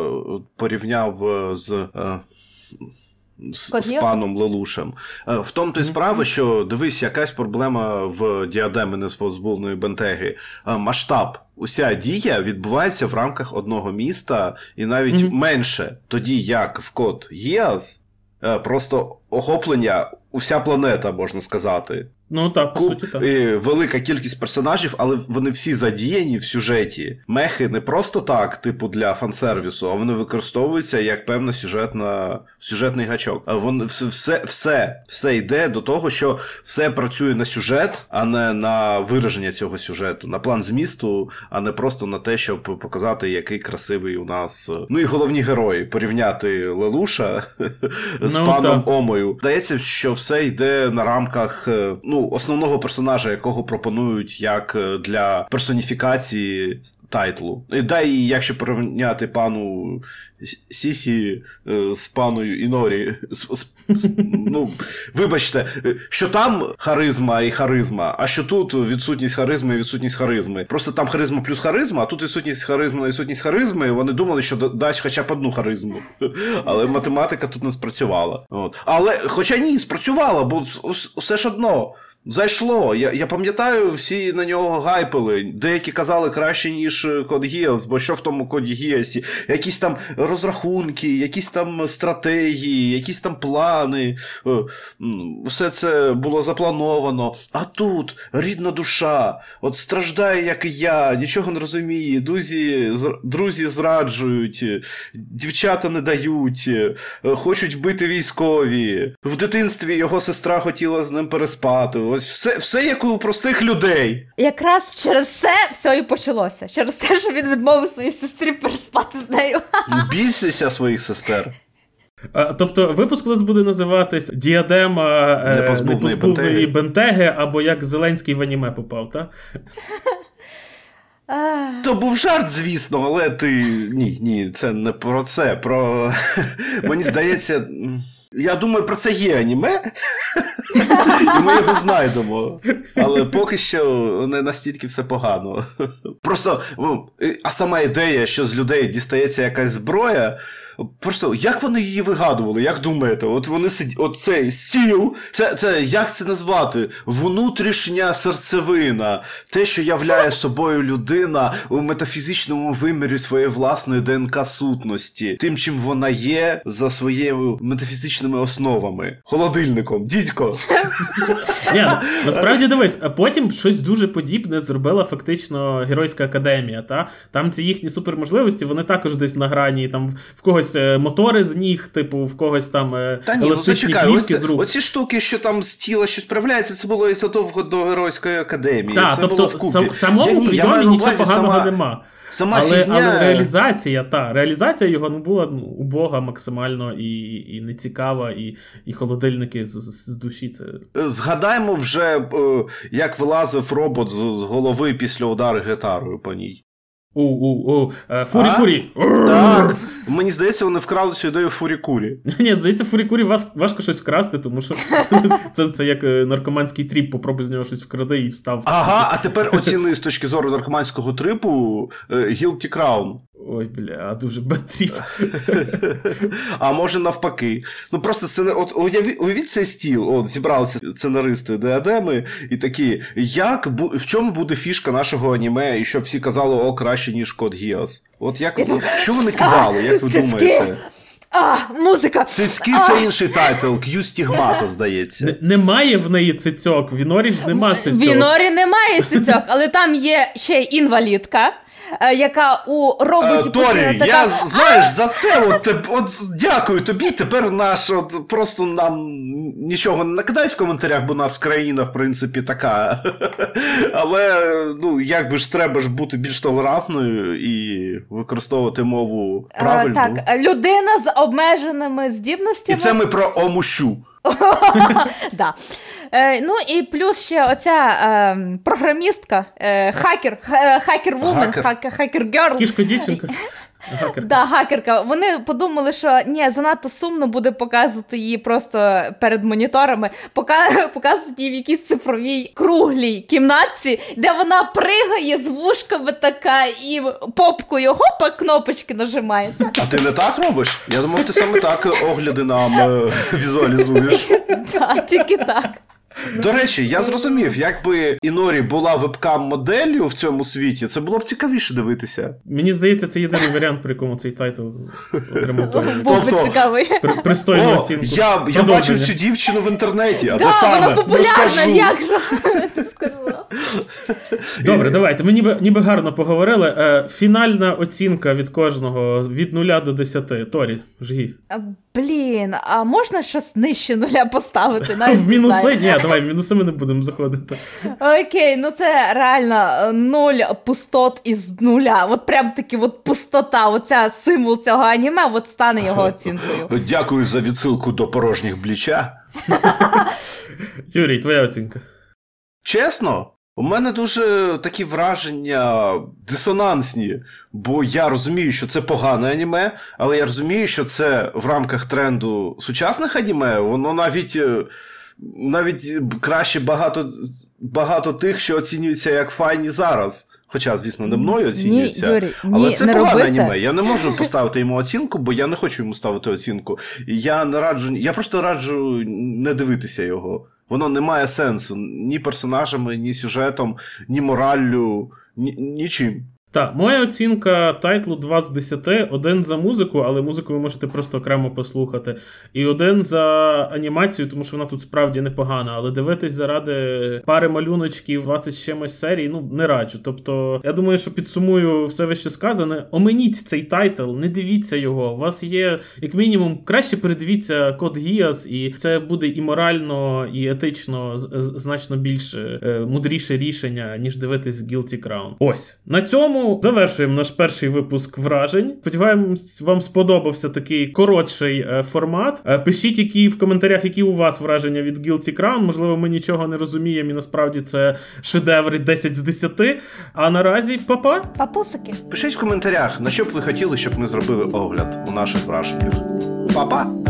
порівняв 0.57 1.29
е, 1.29 1.55
з. 1.55 1.73
Е, 1.97 2.21
з, 3.53 3.83
з 3.83 3.93
паном 3.93 4.37
Лелушем. 4.37 4.95
Е, 5.29 5.39
в 5.39 5.51
тому 5.51 5.73
то 5.73 5.81
й 5.81 5.85
справа, 5.85 6.25
що 6.25 6.65
дивись, 6.65 7.03
якась 7.03 7.33
проблема 7.33 8.07
в 8.07 8.47
діадеми 8.47 8.97
неспозбувної 8.97 9.77
бентеги. 9.77 10.37
Масштаб. 10.67 11.39
Уся 11.57 11.95
дія 11.95 12.43
відбувається 12.43 13.07
в 13.07 13.15
рамках 13.15 13.57
одного 13.57 13.93
міста 13.93 14.57
і 14.77 14.87
навіть 14.87 15.15
mm-hmm. 15.15 15.33
менше, 15.33 15.97
тоді 16.09 16.43
як 16.43 16.81
в 16.81 16.91
код 16.91 17.29
ЄАЗ, 17.31 18.01
просто 18.65 19.17
охоплення 19.31 20.11
уся 20.31 20.61
планета, 20.61 21.13
можна 21.13 21.41
сказати. 21.41 22.07
Ну 22.31 22.51
так, 22.51 22.75
по 22.75 22.81
Куб, 22.81 22.89
суті, 22.89 23.07
так. 23.07 23.23
І 23.23 23.47
велика 23.47 24.01
кількість 24.01 24.41
персонажів, 24.41 24.95
але 24.99 25.19
вони 25.29 25.51
всі 25.51 25.75
задіяні 25.75 26.39
в 26.39 26.45
сюжеті. 26.45 27.19
Мехи 27.27 27.69
не 27.69 27.81
просто 27.81 28.21
так, 28.21 28.57
типу, 28.57 28.89
для 28.89 29.15
фан-сервісу, 29.15 29.91
а 29.91 29.95
вони 29.95 30.13
використовуються 30.13 31.01
як 31.01 31.27
певна 31.27 31.53
сюжетна, 31.53 32.39
сюжетний 32.59 33.07
гачок. 33.07 33.43
А 33.47 33.55
вони 33.55 33.85
все, 33.85 34.07
все, 34.07 34.43
все, 34.45 35.03
все 35.09 35.37
йде 35.37 35.69
до 35.69 35.81
того, 35.81 36.11
що 36.11 36.39
все 36.63 36.91
працює 36.91 37.35
на 37.35 37.45
сюжет, 37.45 38.07
а 38.09 38.25
не 38.25 38.53
на 38.53 38.99
вираження 38.99 39.53
цього 39.53 39.79
сюжету, 39.79 40.29
на 40.29 40.39
план 40.39 40.63
змісту, 40.63 41.31
а 41.51 41.61
не 41.61 41.73
просто 41.73 42.07
на 42.07 42.19
те, 42.19 42.39
щоб 42.39 42.63
показати, 42.63 43.31
який 43.31 43.59
красивий 43.59 44.17
у 44.17 44.25
нас. 44.25 44.71
Ну 44.89 45.01
і 45.01 45.05
головні 45.05 45.43
герої 45.43 45.85
порівняти 45.85 46.69
Лелуша 46.69 47.45
з 48.21 48.37
ну, 48.37 48.47
паном 48.47 48.83
так. 48.83 48.95
Омою. 48.95 49.37
Здається, 49.41 49.79
що 49.79 50.13
все 50.13 50.45
йде 50.45 50.91
на 50.91 51.05
рамках. 51.05 51.69
Ну, 52.15 52.29
основного 52.33 52.79
персонажа, 52.79 53.31
якого 53.31 53.65
пропонують 53.65 54.41
як 54.41 54.75
е, 54.77 54.99
для 54.99 55.47
персоніфікації 55.51 56.81
тайтлу. 57.15 57.65
І 57.73 57.83
да, 57.83 58.01
і 58.01 58.27
якщо 58.27 58.59
порівняти 58.59 59.27
пану 59.27 60.03
Сісі 60.71 61.43
е, 61.69 61.95
з 61.95 62.09
паною 62.09 62.61
Інорі, 62.61 63.15
з, 63.31 63.67
з, 63.89 64.09
ну, 64.47 64.71
вибачте, 65.15 65.67
що 66.09 66.29
там 66.29 66.67
харизма 66.79 67.41
і 67.41 67.51
харизма, 67.51 68.17
а 68.19 68.27
що 68.27 68.45
тут 68.45 68.75
відсутність 68.75 69.35
харизми 69.35 69.75
і 69.75 69.79
відсутність 69.79 70.17
харизми. 70.17 70.65
Просто 70.65 70.93
там 70.93 71.07
харизма 71.07 71.41
плюс 71.41 71.59
харизма, 71.59 72.03
а 72.03 72.07
тут 72.07 72.23
відсутність 72.23 72.63
харизми 72.63 73.01
на 73.01 73.09
відсутність 73.09 73.43
харизми. 73.43 73.91
Вони 73.91 74.13
думали, 74.13 74.43
що 74.43 74.57
дасть 74.57 75.01
хоча 75.01 75.23
б 75.23 75.31
одну 75.31 75.53
харизму. 75.53 75.95
Але 76.65 76.87
математика 76.87 77.47
тут 77.47 77.63
не 77.63 77.73
спрацювала. 77.73 78.47
От. 78.51 78.77
Але, 78.85 79.21
хоча 79.27 79.57
ні, 79.57 79.79
спрацювала, 79.79 80.45
бо 80.45 80.65
все 81.17 81.37
ж 81.37 81.49
одно. 81.49 81.95
Зайшло. 82.27 82.95
Я 82.95 83.13
я 83.13 83.27
пам'ятаю, 83.27 83.91
всі 83.91 84.33
на 84.33 84.45
нього 84.45 84.81
гайпили. 84.81 85.53
Деякі 85.55 85.93
казали 85.93 86.31
краще, 86.31 86.71
ніж 86.71 87.09
Код 87.29 87.45
Гіас, 87.45 87.87
бо 87.87 87.99
що 87.99 88.15
в 88.15 88.21
тому 88.21 88.49
Коді 88.49 88.73
Гіасі? 88.73 89.25
Якісь 89.49 89.79
там 89.79 89.97
розрахунки, 90.17 91.17
якісь 91.17 91.49
там 91.49 91.89
стратегії, 91.89 92.91
якісь 92.91 93.21
там 93.21 93.37
плани. 93.37 94.17
Е, 94.47 94.51
все 95.47 95.71
це 95.71 96.13
було 96.13 96.43
заплановано. 96.43 97.35
А 97.53 97.65
тут 97.65 98.17
рідна 98.33 98.71
душа, 98.71 99.41
от 99.61 99.75
страждає, 99.75 100.45
як 100.45 100.65
і 100.65 100.71
я, 100.71 101.15
нічого 101.15 101.53
не 101.53 101.61
розуміє. 101.61 102.21
Друзі, 102.21 102.93
друзі 103.25 103.67
зраджують, 103.67 104.65
дівчата 105.15 105.89
не 105.89 106.01
дають, 106.01 106.65
е, 106.69 106.95
хочуть 107.35 107.75
вбити 107.75 108.07
військові. 108.07 109.15
В 109.25 109.37
дитинстві 109.37 109.97
його 109.97 110.21
сестра 110.21 110.59
хотіла 110.59 111.05
з 111.05 111.11
ним 111.11 111.27
переспати. 111.27 112.14
Ось 112.15 112.31
все, 112.31 112.59
все 112.59 112.85
як 112.85 113.05
у 113.05 113.19
простих 113.19 113.63
людей. 113.63 114.29
Якраз 114.37 114.97
через 115.03 115.29
це 115.29 115.55
все 115.73 115.99
і 115.99 116.03
почалося. 116.03 116.69
Через 116.69 116.97
те, 116.97 117.21
що 117.21 117.31
він 117.31 117.49
відмовив 117.49 117.91
своїй 117.91 118.11
сестрі 118.11 118.53
переспати 118.53 119.19
з 119.19 119.31
нею. 119.31 119.59
Бійтеся 120.11 120.71
своїх 120.71 121.03
сестер. 121.03 121.53
А, 122.33 122.45
тобто 122.45 122.93
випуск 122.93 123.27
у 123.27 123.31
нас 123.31 123.43
буде 123.43 123.63
називатись 123.63 124.29
Діадема 124.29 125.35
е, 125.47 125.61
непозбувної 125.61 126.17
бентеги. 126.17 126.67
бентеги, 126.67 127.35
або 127.37 127.63
як 127.63 127.85
Зеленський 127.85 128.35
в 128.35 128.43
аніме 128.43 128.71
попав, 128.71 129.11
так? 129.11 129.31
То 131.85 131.95
був 131.95 132.17
жарт, 132.17 132.51
звісно, 132.51 133.03
але 133.07 133.31
ти. 133.31 133.47
Ні, 133.93 134.19
ні, 134.21 134.51
це 134.51 134.73
не 134.73 134.93
про 134.93 135.23
це. 135.23 135.57
Про. 135.57 136.13
Мені 136.85 137.03
здається. 137.03 137.67
Я 138.33 138.55
думаю, 138.55 138.87
про 138.87 138.97
це 138.97 139.11
є 139.11 139.41
аніме, 139.41 139.93
і 141.39 141.43
ми 141.43 141.55
його 141.55 141.75
знайдемо. 141.75 142.61
Але 142.97 143.25
поки 143.25 143.59
що 143.59 143.85
не 144.29 144.43
настільки 144.43 144.87
все 144.87 145.03
погано. 145.03 145.65
Просто, 146.23 146.61
ну, 146.79 147.09
а 147.45 147.51
сама 147.51 147.81
ідея, 147.81 148.27
що 148.27 148.45
з 148.45 148.55
людей 148.55 148.89
дістається 148.89 149.43
якась 149.43 149.73
зброя. 149.73 150.39
Просто 151.01 151.35
як 151.35 151.63
вони 151.63 151.83
її 151.83 152.03
вигадували, 152.03 152.63
як 152.63 152.81
думаєте? 152.81 153.27
От 153.27 153.49
вони 153.49 153.71
сидять, 153.71 153.95
оцей 153.99 154.53
стіл, 154.53 155.15
це 155.33 155.55
це 155.55 155.83
як 155.83 156.15
це 156.15 156.25
назвати? 156.25 156.91
Внутрішня 157.07 158.15
серцевина, 158.15 159.23
те, 159.53 159.65
що 159.65 159.83
являє 159.83 160.31
собою 160.31 160.83
людина 160.83 161.55
у 161.69 161.81
метафізичному 161.81 162.73
вимірі 162.73 163.19
своєї 163.19 163.51
власної 163.51 164.01
ДНК 164.01 164.47
сутності, 164.47 165.37
тим, 165.41 165.57
чим 165.57 165.79
вона 165.79 166.09
є 166.09 166.63
за 166.67 166.91
своїми 166.91 167.57
метафізичними 167.61 168.39
основами. 168.39 169.19
Холодильником, 169.25 170.07
дідько. 170.07 170.59
Ні, 171.75 171.85
Насправді 172.27 172.67
дивись, 172.67 172.99
а 173.01 173.11
потім 173.11 173.51
щось 173.51 173.81
дуже 173.81 174.09
подібне 174.09 174.61
зробила 174.61 175.05
фактично 175.05 175.85
Геройська 175.89 176.25
академія. 176.25 176.83
Та? 176.83 177.09
Там 177.31 177.53
ці 177.53 177.63
їхні 177.63 177.91
суперможливості, 177.91 178.65
вони 178.65 178.83
також 178.83 179.17
десь 179.17 179.37
на 179.37 179.49
грані, 179.49 179.89
там 179.89 180.17
в 180.37 180.43
когось 180.43 180.64
когось 180.65 180.77
е, 180.77 180.99
мотори 180.99 181.45
з 181.45 181.57
ніг, 181.57 181.89
типу, 181.89 182.25
в 182.25 182.37
когось 182.37 182.69
там 182.69 182.95
е, 182.95 183.21
Та 183.25 183.37
ні, 183.37 183.49
ну 183.51 183.57
зачекай, 183.57 184.09
оці, 184.09 184.37
з 184.37 184.45
рук. 184.45 184.61
Оці 184.61 184.81
штуки, 184.81 185.21
що 185.21 185.39
там 185.39 185.63
з 185.63 185.77
тіла 185.77 186.07
щось 186.07 186.25
проявляється, 186.25 186.75
це 186.75 186.89
було 186.89 187.09
і 187.09 187.15
задовго 187.15 187.63
до 187.63 187.85
Геройської 187.85 188.39
академії. 188.39 188.95
Так, 188.95 189.19
тобто. 189.21 189.49
Сам, 189.49 189.93
самому 189.93 190.47
прийомі 190.47 190.87
нічого 190.87 191.13
поганого 191.19 191.53
сама... 191.53 191.65
нема. 191.65 192.05
Сама 192.31 192.59
але 192.61 192.71
фігня... 192.71 192.95
але 192.95 193.21
реалізація, 193.21 194.05
та, 194.05 194.33
реалізація 194.33 194.91
його 194.91 195.11
ну, 195.11 195.19
була 195.19 195.49
ну, 195.53 195.59
убога 195.59 196.21
максимально 196.21 196.93
і 196.93 197.35
і 197.57 197.61
нецікава, 197.61 198.31
і 198.31 198.57
і 198.85 198.93
холодильники 198.93 199.67
з, 199.67 199.71
з, 199.71 200.11
з 200.11 200.17
душі. 200.17 200.49
це... 200.49 200.65
Згадаємо 200.95 201.75
вже, 201.75 202.29
як 202.91 203.19
вилазив 203.19 203.73
робот 203.73 204.11
з, 204.11 204.15
з 204.15 204.43
голови 204.43 204.95
після 204.95 205.27
удару 205.27 205.61
гітарою 205.71 206.19
по 206.19 206.35
ній. 206.35 206.65
У-у-у. 207.15 207.93
Фурі-курі. 208.09 208.85
Так. 209.27 209.77
Мені 210.09 210.31
здається, 210.31 210.65
вони 210.65 210.79
вкрали 210.79 211.13
цю 211.13 211.29
ідею 211.29 211.49
фурі-курі. 211.49 212.17
Ні, 212.39 212.55
здається, 212.55 212.85
фурі-курі 212.85 213.39
важко 213.55 213.83
щось 213.83 214.01
вкрасти, 214.01 214.39
тому 214.39 214.63
що 214.63 214.75
це 215.53 215.69
це 215.69 215.85
як 215.85 216.05
е, 216.05 216.25
наркоманський 216.27 216.85
тріп, 216.85 217.13
попробуй 217.13 217.45
з 217.47 217.51
нього 217.51 217.65
щось 217.65 217.85
вкради 217.85 218.19
і 218.19 218.29
встав. 218.29 218.63
Ага, 218.65 219.11
а 219.13 219.17
тепер 219.23 219.51
оціни 219.53 219.95
з 219.95 220.01
точки 220.01 220.29
зору 220.29 220.51
наркоманського 220.51 221.13
трипу 221.13 221.91
е, 222.11 222.15
Guilty 222.15 222.77
Crown. 222.79 223.15
Ой, 223.49 223.65
бля, 223.65 224.15
дуже 224.15 224.41
батріп. 224.41 224.95
А 226.59 226.73
може 226.73 226.99
навпаки. 226.99 227.65
Ну 227.93 228.01
просто 228.01 228.27
це 228.27 228.43
от 228.43 228.73
уявіть 229.19 229.51
цей 229.51 229.65
стіл. 229.65 230.17
От 230.17 230.29
зібралися 230.29 230.79
сценаристи 230.97 231.57
Деадеми 231.57 232.25
і 232.51 232.57
такі, 232.57 233.03
як 233.17 233.69
бу... 233.69 233.87
в 233.87 234.07
чому 234.07 234.31
буде 234.31 234.55
фішка 234.55 234.93
нашого 234.93 235.35
аніме, 235.35 235.81
і 235.81 235.85
щоб 235.85 236.03
всі 236.03 236.21
казали, 236.21 236.57
о, 236.57 236.75
краще, 236.75 237.13
ніж 237.13 237.33
Код 237.33 237.55
Гіас. 237.55 238.05
От 238.19 238.41
як 238.41 238.61
що 238.99 239.15
вони 239.15 239.31
кидали, 239.31 239.83
як 239.83 240.03
ви 240.03 240.21
думаєте? 240.21 240.77
А, 241.31 241.57
музика! 241.81 242.25
Цицьки 242.25 242.73
це 242.87 243.05
інший 243.05 243.29
тайтл, 243.29 243.75
К'ю 243.77 244.03
стігмата, 244.03 244.67
здається. 244.67 245.37
Немає 245.41 245.97
в 245.97 246.11
неї 246.11 246.35
цицьок, 246.35 246.93
в 246.93 246.97
Інорі 246.97 247.33
ж 247.33 247.39
нема 247.47 247.75
цицьок. 247.75 248.01
В 248.01 248.03
Інорі 248.03 248.51
немає 248.51 249.03
цицьок, 249.03 249.43
але 249.47 249.69
там 249.69 249.95
є 249.95 250.33
ще 250.37 250.61
інвалідка. 250.61 251.53
Е, 252.01 252.15
яка 252.15 252.65
у 252.67 253.05
роботі 253.05 253.51
Торі, 253.51 253.99
така... 253.99 254.05
я 254.05 254.29
знаєш, 254.47 254.87
за 254.87 255.09
це 255.09 255.47
от, 255.49 255.75
от 255.89 256.21
дякую 256.41 256.81
тобі. 256.81 257.11
Тепер 257.11 257.51
наш 257.51 257.91
от 257.91 258.29
просто 258.29 258.63
нам 258.67 259.07
нічого 259.57 260.05
не 260.05 260.15
накидають 260.15 260.53
в 260.53 260.57
коментарях, 260.57 261.05
бо 261.05 261.15
нас 261.15 261.39
країна, 261.39 261.83
в 261.83 261.93
принципі, 261.93 262.43
така. 262.43 263.03
Але 263.95 264.43
ну, 264.83 265.01
як 265.01 265.31
би 265.31 265.39
ж 265.39 265.53
треба 265.53 265.81
ж 265.81 265.89
бути 265.89 266.17
більш 266.17 266.41
толерантною 266.41 267.41
і 267.41 267.99
використовувати 268.11 268.83
мову 268.83 269.49
е, 269.55 269.61
правильно. 269.61 269.95
Так, 269.95 270.39
людина 270.39 270.99
з 271.05 271.21
обмеженими 271.21 272.11
здібностями. 272.11 272.79
І 272.79 272.83
це 272.83 272.93
ми 272.93 273.07
про 273.07 273.33
омущу. 273.37 273.97
да. 275.33 275.55
Е, 276.13 276.41
Ну 276.41 276.55
і 276.69 276.83
плюс 276.83 277.23
ще 277.23 277.45
оця 277.45 277.89
е, 277.89 278.37
програмістка, 278.65 279.45
е, 279.57 279.93
хакер, 279.93 280.37
е, 280.53 280.81
хакер 280.81 281.17
вумен, 281.17 281.53
хакер 281.97 282.27
герл. 282.35 282.57
Кішка 282.59 282.83
дівчинка. 282.83 283.29
Гакерка. 283.93 284.21
Да, 284.21 284.45
гакерка. 284.45 285.01
Вони 285.01 285.39
подумали, 285.47 285.93
що 285.93 286.21
ні, 286.27 286.51
занадто 286.51 286.89
сумно 286.89 287.27
буде 287.27 287.51
показувати 287.53 288.19
її 288.19 288.39
просто 288.39 289.03
перед 289.21 289.45
моніторами, 289.45 290.11
пока... 290.33 290.55
показувати 290.95 291.35
її 291.43 291.51
в 291.51 291.55
якійсь 291.55 291.85
цифровій 291.85 292.51
круглій 292.55 293.21
кімнатці, 293.21 294.01
де 294.17 294.33
вона 294.33 294.63
пригає 294.65 295.39
з 295.39 295.49
вушками 295.49 296.13
така 296.13 296.65
і 296.65 297.03
попкою 297.37 297.95
хопа 297.95 298.31
кнопочки 298.31 298.95
нажимається. 298.95 299.71
А 299.79 299.87
ти 299.87 300.01
не 300.01 300.13
так 300.13 300.39
робиш? 300.39 300.79
Я 300.89 301.01
думав, 301.01 301.25
ти 301.25 301.33
саме 301.33 301.61
так 301.61 301.87
огляди 302.11 302.45
нам 302.45 302.81
е, 302.81 303.13
візуалізуєш. 303.33 304.29
Так, 304.73 305.07
тільки 305.07 305.37
так. 305.37 305.71
До 306.37 306.53
речі, 306.53 306.89
я 306.89 307.03
зрозумів, 307.03 307.57
якби 307.59 308.19
Інорі 308.23 308.63
була 308.63 308.95
вебкам-моделлю 308.97 310.07
в 310.07 310.13
цьому 310.15 310.45
світі, 310.45 310.87
це 310.87 311.01
було 311.01 311.19
б 311.19 311.25
цікавіше 311.25 311.75
дивитися. 311.75 312.35
Мені 312.45 312.73
здається, 312.73 313.07
це 313.09 313.21
єдиний 313.21 313.49
варіант, 313.53 313.83
при 313.83 313.93
якому 313.93 314.17
цей 314.17 314.31
тайтл 314.33 314.63
отримав 315.37 315.73
Був 315.73 315.83
би 315.83 316.31
Тобто- 316.31 316.45
цікавий. 316.45 316.89
при- 317.03 317.13
пристойну 317.15 317.69
О, 317.77 317.81
оцінку. 317.81 318.05
я, 318.05 318.29
я 318.29 318.37
Продовження. 318.37 318.69
бачив 318.75 319.07
цю 319.07 319.13
дівчину 319.13 319.61
в 319.61 319.69
інтернеті, 319.71 320.29
а 320.29 320.37
де 320.37 320.45
Да, 320.45 320.53
саме? 320.53 320.75
вона 320.75 320.89
Не 320.91 320.95
популярна, 320.97 321.49
скажу. 321.49 321.71
як 321.71 322.01
же 322.01 322.69
ти 322.75 322.85
сказала. 322.85 323.34
Добре, 324.65 324.91
давайте. 324.91 325.25
Ми 325.25 325.33
ніби, 325.33 325.59
ніби 325.61 325.81
гарно 325.81 326.13
поговорили. 326.13 326.75
Е, 326.79 327.09
фінальна 327.11 327.73
оцінка 327.73 328.35
від 328.35 328.49
кожного 328.49 329.23
від 329.29 329.53
0 329.53 329.81
до 329.85 329.93
10. 329.93 330.51
Торі, 330.51 330.79
жгі. 331.01 331.35
Блін, 331.95 332.55
а 332.63 332.85
можна 332.85 333.23
щось 333.23 333.57
нижче 333.57 333.97
нуля 333.97 334.25
поставити? 334.25 334.97
Навіть 334.99 335.19
В 335.21 335.29
мінуси? 335.29 335.79
Ні, 335.81 335.95
давай, 336.03 336.21
в 336.21 336.25
мінуси 336.25 336.55
ми 336.55 336.65
не 336.65 336.73
будемо 336.73 337.03
заходити. 337.03 337.57
Окей, 338.01 338.57
ну 338.57 338.71
це 338.71 339.15
реально 339.15 339.55
е, 339.55 339.93
нуль 339.93 340.41
пустот 340.65 341.21
із 341.25 341.61
нуля. 341.61 342.07
От 342.11 342.27
прям 342.27 342.51
таки 342.51 342.77
от 342.77 343.05
пустота, 343.05 343.69
оця 343.69 344.11
символ 344.11 344.65
цього 344.65 344.83
аніме, 344.83 345.31
от 345.33 345.49
стане 345.49 345.85
його 345.85 346.03
оцінкою. 346.09 346.81
Дякую 346.89 347.25
за 347.25 347.41
відсилку 347.41 347.93
до 347.93 348.09
порожніх 348.09 348.63
бліча. 348.63 349.13
Юрій, 350.95 351.19
твоя 351.19 351.43
оцінка. 351.43 351.81
Чесно, 352.63 353.31
у 353.57 353.63
мене 353.63 353.93
дуже 353.93 354.59
такі 354.63 354.85
враження 354.85 355.93
дисонансні, 356.29 357.23
бо 357.53 357.85
я 357.85 358.09
розумію, 358.09 358.53
що 358.53 358.67
це 358.67 358.81
погане 358.81 359.31
аніме, 359.33 359.73
але 359.99 360.17
я 360.17 360.27
розумію, 360.27 360.67
що 360.67 360.85
це 360.85 361.31
в 361.35 361.47
рамках 361.47 361.85
тренду 361.85 362.57
сучасних 362.61 363.17
аніме, 363.17 363.61
воно 363.61 363.95
навіть. 363.95 364.37
е, 364.37 364.65
Навіть 365.37 365.93
краще 366.21 366.61
багато, 366.61 367.11
багато 367.61 368.13
тих, 368.13 368.41
що 368.41 368.57
оцінюються 368.57 369.11
як 369.11 369.31
файні 369.31 369.71
зараз. 369.71 370.29
Хоча, 370.47 370.77
звісно, 370.77 371.07
не 371.07 371.17
мною 371.17 371.49
оцінюються. 371.49 372.07
Ні, 372.07 372.15
Юрій, 372.15 372.31
але 372.45 372.69
ні, 372.69 372.75
це 372.75 372.87
погане 372.87 373.23
аніме. 373.41 373.59
Я 373.59 373.73
не 373.73 373.83
можу 373.83 374.17
поставити 374.17 374.61
йому 374.61 374.75
оцінку, 374.77 375.19
бо 375.19 375.33
я 375.33 375.47
не 375.47 375.57
хочу 375.57 375.83
йому 375.83 375.95
ставити 375.95 376.31
оцінку. 376.31 376.79
Я 377.07 377.45
не 377.45 377.61
раджу, 377.61 377.97
я 377.97 378.13
просто 378.13 378.43
раджу 378.43 379.03
не 379.07 379.55
дивитися 379.55 380.03
його. 380.03 380.47
Воно 380.69 380.89
не 380.89 381.01
має 381.01 381.29
сенсу 381.29 381.77
ні 381.77 382.19
персонажами, 382.19 382.97
ні 382.97 383.15
сюжетом, 383.15 383.77
ні 384.09 384.21
мораллю, 384.21 385.13
ні, 385.37 385.53
нічим. 385.53 386.27
Так, 386.55 386.75
моя 386.75 387.03
оцінка 387.03 387.73
тайтлу 387.73 388.17
2 388.17 388.43
з 388.43 388.51
10, 388.51 389.09
один 389.11 389.45
за 389.45 389.57
музику, 389.57 389.99
але 389.99 390.23
музику 390.23 390.53
ви 390.53 390.59
можете 390.59 390.87
просто 390.87 391.19
окремо 391.19 391.51
послухати. 391.51 392.17
І 392.53 392.67
один 392.67 393.03
за 393.03 393.23
анімацію, 393.73 394.29
тому 394.29 394.45
що 394.45 394.57
вона 394.57 394.71
тут 394.71 394.81
справді 394.81 395.21
непогана. 395.21 395.73
Але 395.75 395.91
дивитись 395.91 396.33
заради 396.33 397.23
пари 397.27 397.49
малюночків, 397.49 398.23
20 398.23 398.65
чимось 398.65 398.99
серій, 398.99 399.29
ну 399.29 399.51
не 399.53 399.67
раджу. 399.67 399.99
Тобто, 400.05 400.61
я 400.65 400.73
думаю, 400.73 400.99
що 400.99 401.11
підсумую 401.11 401.87
все 401.87 402.05
вище 402.05 402.31
сказане. 402.31 402.85
Оминіть 402.91 403.37
цей 403.37 403.63
тайтл, 403.63 404.17
не 404.17 404.29
дивіться 404.29 404.77
його. 404.77 405.15
У 405.15 405.17
вас 405.17 405.43
є, 405.43 405.79
як 406.03 406.15
мінімум, 406.15 406.59
краще 406.65 406.97
передивіться 406.97 407.73
код 407.73 407.97
Гіас, 407.97 408.47
і 408.47 408.75
це 408.79 408.99
буде 408.99 409.27
і 409.27 409.41
морально, 409.41 410.27
і 410.33 410.49
етично 410.49 411.19
значно 411.41 411.97
більше 411.97 412.61
е, 412.63 412.81
мудріше 412.81 413.37
рішення, 413.37 413.97
ніж 413.97 414.17
дивитись 414.17 414.63
Guilty 414.63 415.09
Crown. 415.09 415.35
Ось 415.39 415.79
на 415.87 416.03
цьому 416.03 416.44
завершуємо 416.63 417.15
наш 417.15 417.31
перший 417.31 417.69
випуск 417.69 418.19
вражень. 418.19 418.73
Сподіваємось, 418.81 419.61
вам 419.61 419.81
сподобався 419.81 420.49
такий 420.49 420.89
коротший 420.89 421.61
е, 421.61 421.85
формат. 421.93 422.43
Е, 422.47 422.59
пишіть, 422.59 422.99
які 422.99 423.29
в 423.29 423.39
коментарях, 423.39 423.85
які 423.85 424.03
у 424.03 424.13
вас 424.13 424.41
враження 424.41 424.83
від 424.83 425.07
Guilty 425.07 425.41
Crown. 425.41 425.61
Можливо, 425.61 425.97
ми 425.97 426.09
нічого 426.09 426.49
не 426.49 426.57
розуміємо, 426.57 427.11
і 427.11 427.15
насправді 427.15 427.61
це 427.61 427.97
шедеври 428.23 428.79
10 428.79 429.17
з 429.17 429.23
10. 429.23 429.53
А 430.13 430.31
наразі, 430.31 430.81
па-па! 430.87 431.21
Папусики. 431.39 431.95
Пишіть 432.11 432.37
в 432.37 432.41
коментарях, 432.41 433.01
на 433.01 433.11
що 433.11 433.25
б 433.25 433.29
ви 433.29 433.43
хотіли, 433.43 433.77
щоб 433.77 433.99
ми 433.99 434.07
зробили 434.07 434.45
огляд 434.45 435.09
у 435.09 435.13
наших 435.13 435.47
враженнях. 435.47 435.95
Па-па! 436.55 437.04